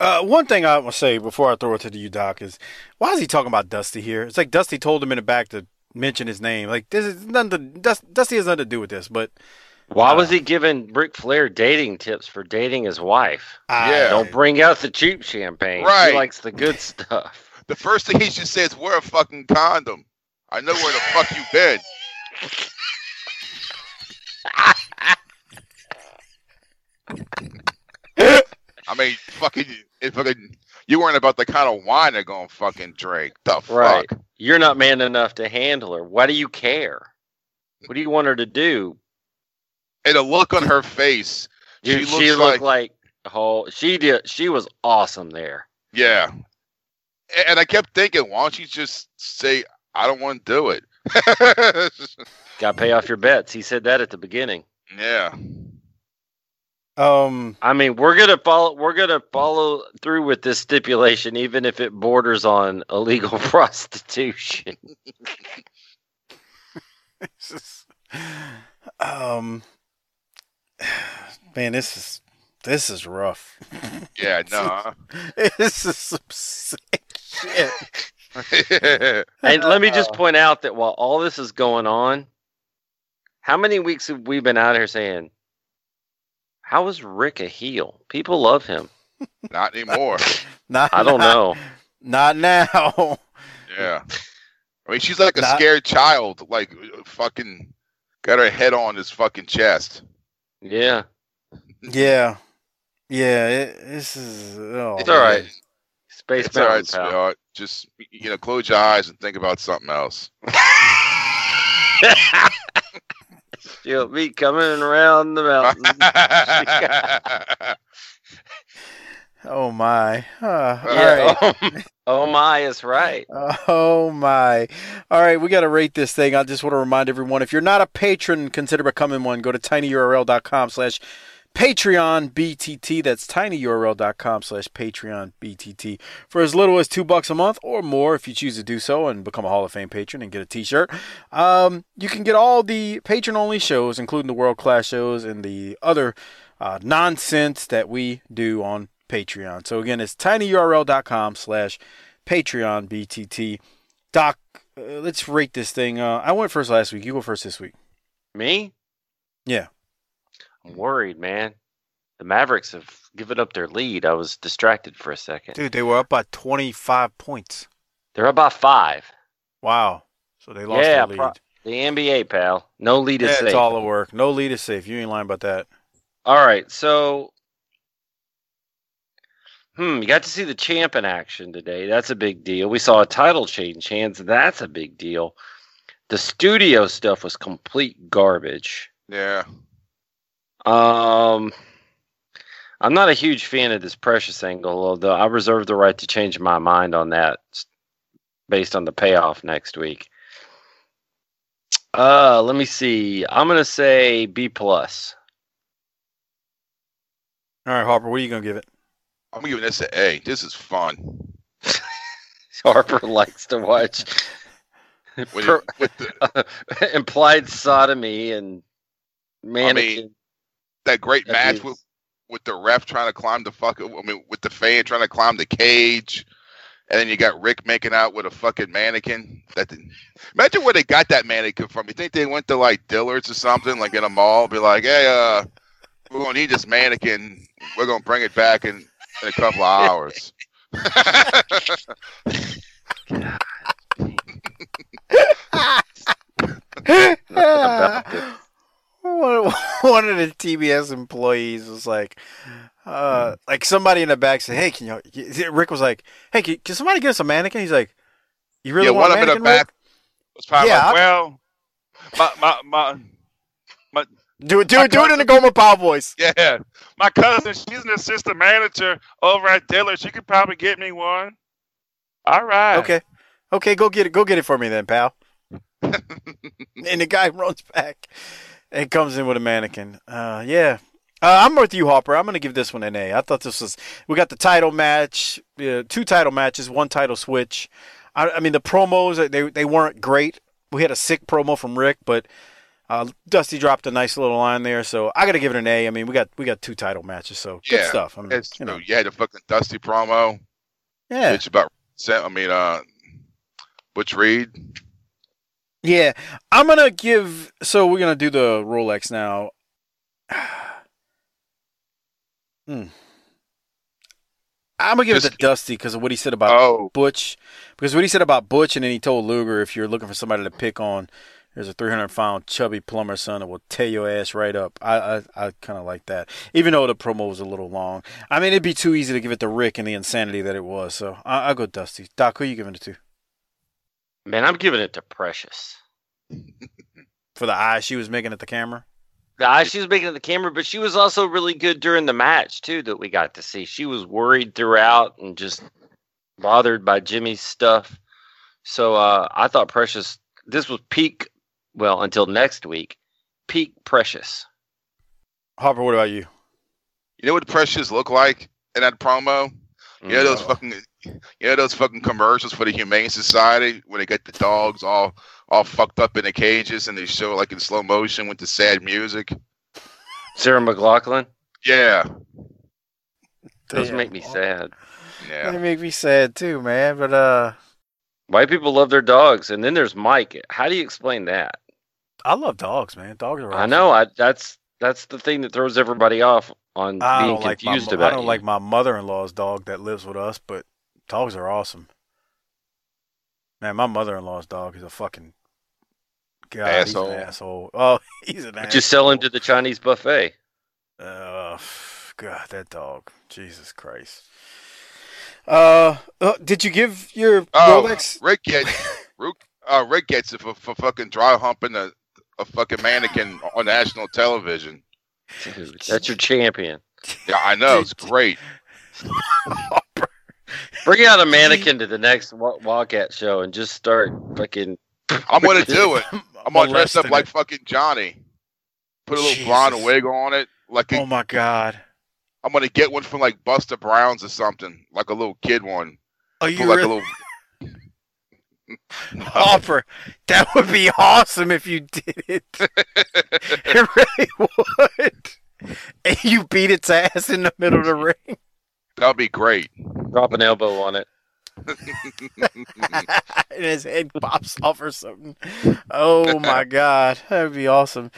[0.00, 2.58] Uh, one thing I want to say before I throw it to you, Doc, is
[2.98, 4.22] why is he talking about Dusty here?
[4.22, 6.68] It's like Dusty told him in the back to mention his name.
[6.68, 7.50] Like this is nothing.
[7.50, 9.06] To, Dust, Dusty has nothing to do with this.
[9.08, 9.30] But
[9.88, 13.58] why was he giving Ric Flair dating tips for dating his wife?
[13.68, 14.08] Yeah.
[14.08, 15.84] Don't bring out the cheap champagne.
[15.84, 16.10] Right.
[16.10, 17.62] He likes the good stuff.
[17.68, 20.04] The first thing he should say is wear a fucking condom.
[20.50, 21.78] I know where the fuck you been.
[28.18, 29.66] I mean, fucking,
[30.00, 33.34] if fucking, you weren't about the kind of wine they're gonna fucking drink.
[33.44, 33.70] The fuck?
[33.70, 34.06] Right.
[34.38, 36.02] You're not man enough to handle her.
[36.04, 37.00] Why do you care?
[37.86, 38.96] What do you want her to do?
[40.04, 41.48] And a look on her face,
[41.84, 42.92] Dude, she she, looked like-
[43.24, 44.28] like oh, she did.
[44.28, 45.68] She was awesome there.
[45.92, 46.30] Yeah.
[47.48, 50.84] And I kept thinking, why don't you just say, I don't want to do it?
[52.58, 53.52] Got to pay off your bets.
[53.52, 54.64] He said that at the beginning.
[54.98, 55.34] yeah.
[56.96, 58.74] Um, I mean, we're gonna follow.
[58.74, 64.76] We're gonna follow through with this stipulation, even if it borders on illegal prostitution.
[69.00, 69.62] um,
[71.56, 72.20] man, this is
[72.64, 73.58] this is rough.
[74.20, 74.92] Yeah, no.
[75.58, 76.80] this is some sick
[77.18, 77.70] shit.
[79.42, 82.26] and let me just point out that while all this is going on,
[83.40, 85.30] how many weeks have we been out here saying,
[86.72, 88.00] "How is Ric a heel?
[88.08, 88.88] People love him."
[89.50, 90.16] Not anymore.
[90.70, 91.54] Not, I don't not- know.
[92.00, 93.18] Not now.
[93.78, 94.02] Yeah.
[94.88, 97.74] I mean, she's like a Not- scared child, like fucking
[98.22, 100.00] got her head on his fucking chest.
[100.62, 101.02] Yeah,
[101.82, 102.36] yeah,
[103.10, 103.48] yeah.
[103.48, 104.56] It, this is.
[104.58, 105.42] Oh, it's all right.
[105.42, 105.50] man.
[106.08, 107.04] Space It's Mountain, right, pal.
[107.04, 107.38] sweetheart.
[107.54, 110.30] Just you know, close your eyes and think about something else.
[113.62, 115.96] Feel me coming around the mountain.
[119.44, 120.24] Oh my.
[120.40, 121.34] Uh, all Yeah.
[121.40, 121.84] right.
[122.06, 123.26] oh my, is right.
[123.68, 124.68] Oh my.
[125.10, 126.34] All right, we got to rate this thing.
[126.36, 129.40] I just want to remind everyone if you're not a patron, consider becoming one.
[129.40, 131.00] Go to tinyurl.com slash
[131.54, 133.02] Patreon BTT.
[133.04, 136.00] That's tinyurl.com slash Patreon BTT.
[136.28, 138.78] For as little as two bucks a month or more, if you choose to do
[138.78, 140.90] so and become a Hall of Fame patron and get a t shirt,
[141.30, 145.44] um, you can get all the patron only shows, including the world class shows and
[145.44, 146.14] the other
[146.60, 149.66] uh, nonsense that we do on Patreon.
[149.66, 151.78] So again, it's tinyurl.com slash
[152.26, 153.60] Patreon BTT.
[154.12, 154.38] Doc,
[154.76, 156.00] uh, let's rate this thing.
[156.00, 157.04] Uh, I went first last week.
[157.04, 157.74] You go first this week.
[158.34, 158.72] Me?
[159.44, 159.66] Yeah.
[160.64, 161.54] I'm worried, man.
[162.18, 164.04] The Mavericks have given up their lead.
[164.04, 165.54] I was distracted for a second.
[165.54, 167.66] Dude, they were up by 25 points.
[168.14, 169.04] They're up by five.
[169.60, 170.04] Wow.
[170.38, 171.16] So they lost yeah, their lead.
[171.16, 171.32] pro-
[171.64, 172.68] the NBA, pal.
[172.78, 173.48] No lead yeah, is safe.
[173.48, 174.12] it's all the work.
[174.12, 174.86] No lead is safe.
[174.86, 175.66] You ain't lying about that.
[176.24, 177.32] All right, so
[179.76, 181.86] hmm, you got to see the champ in action today.
[181.86, 182.68] That's a big deal.
[182.68, 184.18] We saw a title change hands.
[184.18, 185.34] That's a big deal.
[186.08, 188.90] The studio stuff was complete garbage.
[189.08, 189.44] Yeah.
[190.64, 191.52] Um,
[192.80, 196.06] I'm not a huge fan of this Precious angle, although I reserve the right to
[196.06, 197.40] change my mind on that
[198.48, 200.08] based on the payoff next week.
[201.96, 203.24] Uh, let me see.
[203.28, 205.14] I'm gonna say B plus.
[207.66, 208.66] All right, Harper, what are you gonna give it?
[209.32, 210.20] I'm giving this an A.
[210.24, 210.96] This is fun.
[212.64, 214.04] Harper likes to watch
[215.16, 216.46] With, Per- with the,
[216.94, 218.62] implied sodomy and
[219.44, 220.14] I mean,
[220.84, 221.64] that great match abuse.
[221.64, 221.84] with
[222.28, 223.86] with the ref trying to climb the fucking.
[223.86, 226.26] I mean, with the fan trying to climb the cage,
[226.90, 229.42] and then you got Ric making out with a fucking mannequin.
[229.54, 229.90] That didn't,
[230.34, 231.86] imagine where they got that mannequin from.
[231.88, 234.84] You think they went to like Dillard's or something, like in a mall, be like,
[234.84, 235.44] "Hey, uh,
[236.10, 237.46] we're gonna need this mannequin.
[237.76, 238.84] We're gonna bring it back in
[239.22, 240.32] in a couple of hours."
[246.86, 248.34] one,
[249.02, 252.18] one of the TBS employees was like,
[252.86, 256.56] uh, like somebody in the back said, "Hey, can you?" Ric was like, "Hey, can,
[256.64, 257.94] can somebody get us a mannequin?" He's like,
[258.64, 259.72] "You really yeah, want one a of in the mannequin?" back.
[260.36, 261.40] It's probably Yeah, like, well,
[262.16, 263.00] my my my.
[263.92, 264.06] my
[264.44, 266.16] Do it, do My it, do it in the Gomer Pyle voice.
[266.36, 266.58] Yeah,
[266.98, 269.96] my cousin, she's an assistant manager over at Diller.
[269.96, 271.36] She could probably get me one.
[272.26, 272.86] All right.
[272.86, 273.00] Okay,
[273.52, 275.14] okay, go get it, go get it for me then, pal.
[276.84, 278.08] and the guy runs back
[278.72, 279.98] and comes in with a mannequin.
[280.08, 280.78] Uh, yeah.
[281.20, 282.16] Uh, I'm with you, Harper.
[282.16, 283.12] I'm going to give this one an A.
[283.12, 283.76] I thought this was.
[284.08, 287.68] We got the title match, uh, two title matches, one title switch.
[288.16, 290.40] I, I mean, the promos they they weren't great.
[290.72, 292.26] We had a sick promo from Ric, but
[292.90, 294.82] uh, Dusty dropped a nice little line there.
[294.82, 295.86] So I got to give it an A.
[295.86, 298.18] I mean, we got we got two title matches, so good stuff.
[298.18, 298.78] I mean, It's you know.
[298.84, 300.40] You had the fucking Dusty promo.
[301.08, 301.70] yeah, It's about.
[302.08, 302.80] I mean, uh,
[303.94, 304.48] Butch Reed.
[305.82, 306.12] Yeah,
[306.52, 307.52] I'm gonna give.
[307.62, 309.50] So we're gonna do the Rolex now.
[312.66, 312.84] hmm.
[314.78, 317.36] I'm gonna give it Just- to Dusty because of what he said about Oh, Butch.
[317.76, 320.14] Because what he said about Butch, and then he told Luger, if you're looking for
[320.14, 321.08] somebody to pick on,
[321.54, 324.78] there's a 300 pound chubby plumber son that will tear your ass right up.
[324.82, 328.02] I I, I kind of like that, even though the promo was a little long.
[328.30, 330.56] I mean, it'd be too easy to give it to Ric and the insanity that
[330.56, 330.94] it was.
[330.94, 332.06] So I, I'll go Dusty.
[332.16, 332.96] Doc, who you giving it to?
[334.24, 335.76] Man, I'm giving it to Precious.
[337.36, 338.84] For the eye she was making at the camera.
[339.38, 342.06] The eye she was making at the camera, but she was also really good during
[342.06, 343.64] the match too that we got to see.
[343.64, 345.62] She was worried throughout and just
[346.38, 347.98] bothered by Jimmy's stuff.
[348.62, 350.18] So uh, I thought Precious.
[350.46, 351.28] This was peak.
[351.74, 352.98] Well, until next week,
[353.48, 354.46] peak Precious.
[355.58, 356.26] Harper, what about you?
[357.22, 359.50] you know what Precious looked like in that promo?
[360.02, 360.74] You know those fucking,
[361.04, 365.14] you know those fucking commercials for the Humane Society when they get the dogs all
[365.48, 368.46] all fucked up in the cages and they show like in slow motion with the
[368.46, 369.32] sad music.
[370.36, 371.26] Sarah McLachlan.
[371.66, 372.04] Yeah,
[373.70, 373.96] Those Damn.
[373.96, 374.70] make me sad.
[375.28, 375.50] yeah.
[375.50, 376.98] They make me sad too, man.
[376.98, 377.52] But uh,
[378.28, 380.40] White people love their dogs, and then there's Mike.
[380.50, 381.56] How do you explain that?
[382.24, 383.16] I love dogs, man.
[383.16, 383.52] Dogs are.
[383.52, 383.90] I know.
[383.90, 387.72] I that's that's the thing that throws everybody off on I being don't like my.
[387.72, 388.12] confused mo- about.
[388.12, 388.28] I don't you.
[388.28, 390.64] like my mother-in-law's dog that lives with us, but
[391.08, 391.88] dogs are awesome.
[393.60, 395.34] Man, my mother-in-law's dog is a fucking
[396.50, 396.68] god.
[396.68, 397.06] Asshole.
[397.06, 397.70] He's an asshole.
[397.74, 398.70] Oh, he's an asshole.
[398.70, 400.34] Just sell him to the Chinese buffet.
[400.98, 401.58] Uh,
[402.16, 403.10] God, that dog.
[403.28, 404.24] Jesus Christ.
[405.46, 408.22] Uh, uh did you give your Oh, Rolex?
[408.22, 408.70] Ric gets
[409.18, 409.34] Ric,
[409.68, 411.90] uh, Ric gets it for, for fucking dry humping a,
[412.38, 414.82] a fucking mannequin on national television.
[415.42, 416.80] Dude, that's your champion.
[417.26, 418.38] Yeah, I know it's great.
[420.84, 424.78] Bring out a mannequin to the next Wa- Wildcat show and just start fucking.
[425.28, 426.04] I'm gonna do it.
[426.46, 427.28] I'm gonna dress up like it.
[427.28, 428.16] fucking Johnny.
[429.06, 430.48] Put a little blonde wig on it.
[430.68, 431.78] Like a, Oh my God.
[432.44, 435.98] I'm gonna get one from like Buster Brown's or something, like a little kid one.
[436.40, 436.82] Are you like really?
[436.82, 437.08] a little.
[439.20, 439.84] Hopper,
[440.26, 442.44] that would be awesome if you did it.
[442.60, 445.28] it really would.
[446.04, 448.38] And you beat its ass in the middle of the ring.
[449.02, 449.68] That'd be great.
[450.12, 451.08] Drop an elbow on it.
[451.66, 455.34] and his head pops off or something.
[455.90, 458.12] Oh my god, that'd be awesome.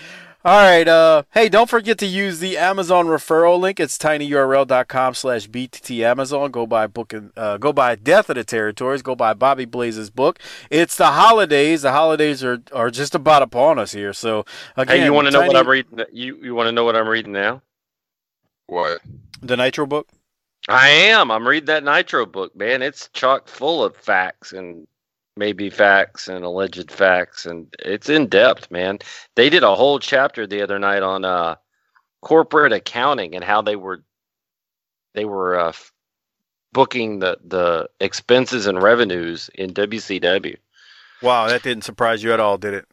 [0.44, 3.80] All right, uh, hey, don't forget to use the Amazon referral link.
[3.80, 6.50] It's tinyurl.com slash BTT Amazon.
[6.50, 9.00] Go buy book and, uh, go buy Death of the Territories.
[9.00, 10.38] Go buy Bobby Blaze's book.
[10.68, 11.80] It's the holidays.
[11.80, 14.12] The holidays are, are just about upon us here.
[14.12, 14.44] So
[14.76, 15.98] again, Hey, you want to know what I'm reading?
[16.12, 17.62] You you want to know what I'm reading now?
[18.66, 19.00] What?
[19.40, 20.08] The Nitro book.
[20.68, 21.30] I am.
[21.30, 22.82] I'm reading that Nitro book, man.
[22.82, 24.86] It's chock full of facts and
[25.36, 28.98] maybe facts and alleged facts, and it's in depth, man.
[29.34, 31.56] They did a whole chapter the other night on uh,
[32.22, 34.02] corporate accounting and how they were
[35.14, 35.72] they were uh,
[36.72, 40.56] booking the the expenses and revenues in WCW.
[41.22, 42.86] Wow, that didn't surprise you at all, did it?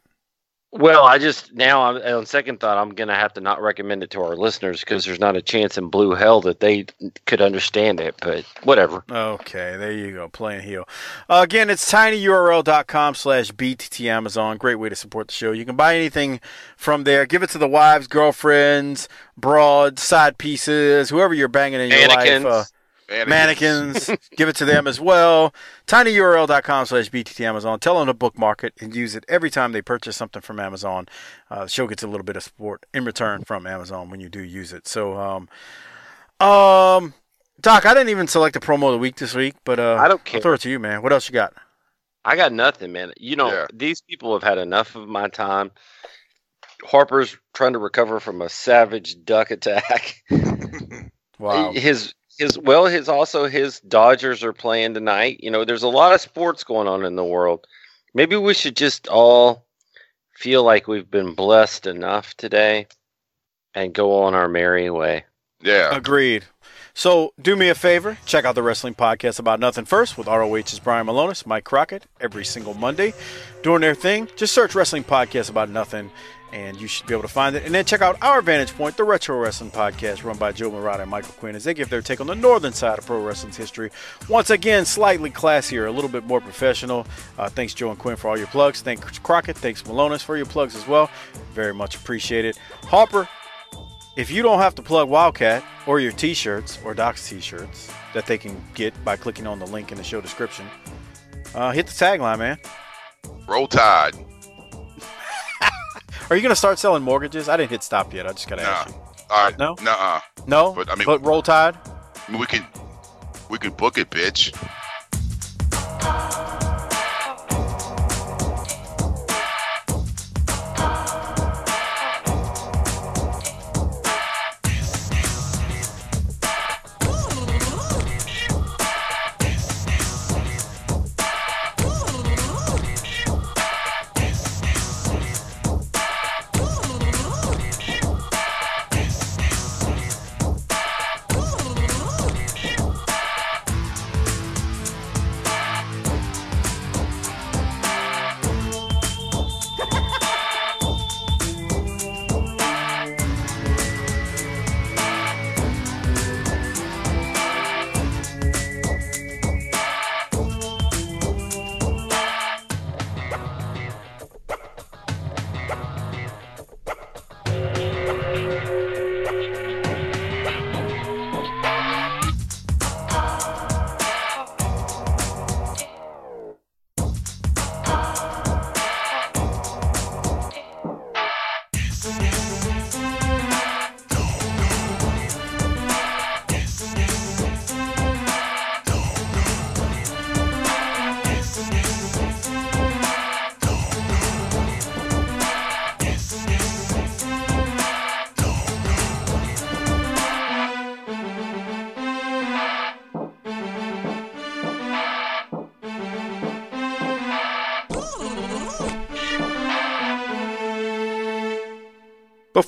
[0.74, 4.10] Well, I just now I'm, on second thought, I'm gonna have to not recommend it
[4.12, 6.86] to our listeners because there's not a chance in blue hell that they
[7.26, 8.14] could understand it.
[8.22, 9.04] But whatever.
[9.10, 10.88] Okay, there you go, playing heel.
[11.28, 14.56] Uh, again, it's tinyurl.com slash BTT Amazon.
[14.56, 15.52] Great way to support the show.
[15.52, 16.40] You can buy anything
[16.78, 17.26] from there.
[17.26, 22.44] Give it to the wives, girlfriends, broads, side pieces, whoever you're banging in your Mannequins.
[22.44, 22.54] life.
[22.54, 22.64] Uh,
[23.28, 24.10] mannequins.
[24.36, 25.54] give it to them as well.
[25.86, 27.78] tinyurl.com slash BTT Amazon.
[27.80, 31.06] Tell them to bookmark it and use it every time they purchase something from Amazon.
[31.50, 34.28] Uh, the show gets a little bit of support in return from Amazon when you
[34.28, 34.86] do use it.
[34.88, 35.48] So, um,
[36.46, 37.14] um,
[37.60, 40.08] Doc, I didn't even select a promo of the week this week, but uh, I
[40.08, 40.38] don't care.
[40.38, 40.40] I'll care.
[40.42, 41.02] throw it to you, man.
[41.02, 41.52] What else you got?
[42.24, 43.12] I got nothing, man.
[43.16, 43.66] You know, Yeah.
[43.72, 45.70] these people have had enough of my time.
[46.84, 50.22] Harper's trying to recover from a savage duck attack.
[51.38, 51.72] Wow.
[51.72, 55.40] His his well, his also his Dodgers are playing tonight.
[55.40, 57.66] You know, there's a lot of sports going on in the world.
[58.14, 59.64] Maybe we should just all
[60.36, 62.86] feel like we've been blessed enough today
[63.74, 65.24] and go on our merry way.
[65.62, 65.94] Yeah.
[65.94, 66.44] Agreed.
[66.94, 70.78] So do me a favor, check out the wrestling podcast about nothing first with ROH's
[70.78, 73.14] Brian Milonas, Mike Crockett, every single Monday,
[73.62, 74.28] doing their thing.
[74.36, 76.10] Just search wrestling podcast about nothing,
[76.52, 77.64] and you should be able to find it.
[77.64, 81.02] And then check out our Vantage Point, the Retro Wrestling Podcast, run by Joe Murata
[81.02, 83.56] and Michael Quinn, as they give their take on the northern side of pro wrestling's
[83.56, 83.90] history.
[84.28, 87.06] Once again, slightly classier, a little bit more professional.
[87.38, 88.82] Uh, thanks, Joe and Quinn, for all your plugs.
[88.82, 89.56] Thanks, Crockett.
[89.56, 91.10] Thanks, Milonas, for your plugs as well.
[91.54, 92.58] Very much appreciated.
[92.82, 93.28] Harper,
[94.16, 98.36] if you don't have to plug Wildcat or your t-shirts or Doc's t-shirts that they
[98.36, 100.66] can get by clicking on the link in the show description,
[101.54, 102.58] uh, hit the tagline, man.
[103.48, 104.14] Roll Tide.
[106.32, 107.46] Are you gonna start selling mortgages?
[107.50, 108.26] I didn't hit stop yet.
[108.26, 108.68] I just gotta Nah.
[108.70, 108.94] ask you.
[109.28, 109.58] All right.
[109.58, 109.76] No?
[109.82, 110.20] Nuh-uh.
[110.46, 111.76] No, But I mean, but roll tide.
[112.30, 112.64] we can,
[113.50, 114.50] we can book it, bitch.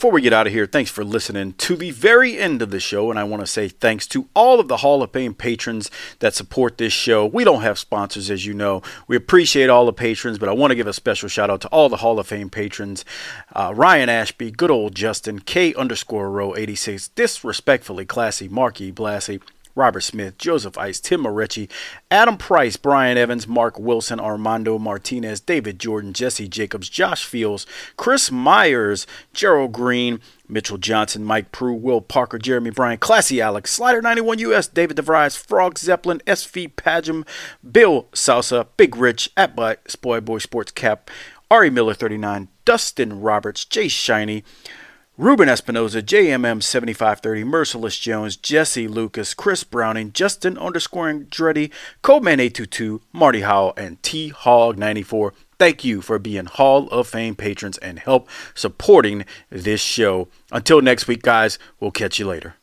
[0.05, 2.79] Before we get out of here, thanks for listening to the very end of the
[2.79, 3.09] show.
[3.09, 6.35] And I want to say thanks to all of the Hall of Fame patrons that
[6.35, 7.25] support this show.
[7.25, 8.83] We don't have sponsors, as you know.
[9.09, 11.69] We appreciate all the patrons, but I want to give a special shout out to
[11.69, 13.03] all the Hall of Fame patrons
[13.55, 19.41] uh, Ryan Ashby, good old Justin, K underscore row 86, disrespectfully classy, Marky Blassie.
[19.75, 21.69] Robert Smith, Joseph Ice, Tim Moretti,
[22.11, 28.31] Adam Price, Brian Evans, Mark Wilson, Armando Martinez, David Jordan, Jesse Jacobs, Josh Fields, Chris
[28.31, 34.39] Myers, Gerald Green, Mitchell Johnson, Mike Prue, Will Parker, Jeremy Bryan, Classy Alex, Slider 91
[34.41, 37.27] US, David DeVries, Frog Zeppelin, SV Pagem,
[37.69, 41.11] Bill Salsa, Big Rich, at Spoy Boy Sports Cap,
[41.51, 44.45] Ari Miller 39, Dustin Roberts, Jay Shiny,
[45.16, 51.70] Ruben Espinoza, JMM7530, Merciless Jones, Jesse Lucas, Chris Browning, Justin underscore Andretti,
[52.03, 55.31] Coleman822, Marty Howell, and T Hog94.
[55.57, 60.27] Thank you for being Hall of Fame patrons and help supporting this show.
[60.51, 62.57] Until next week, guys, we'll catch you later.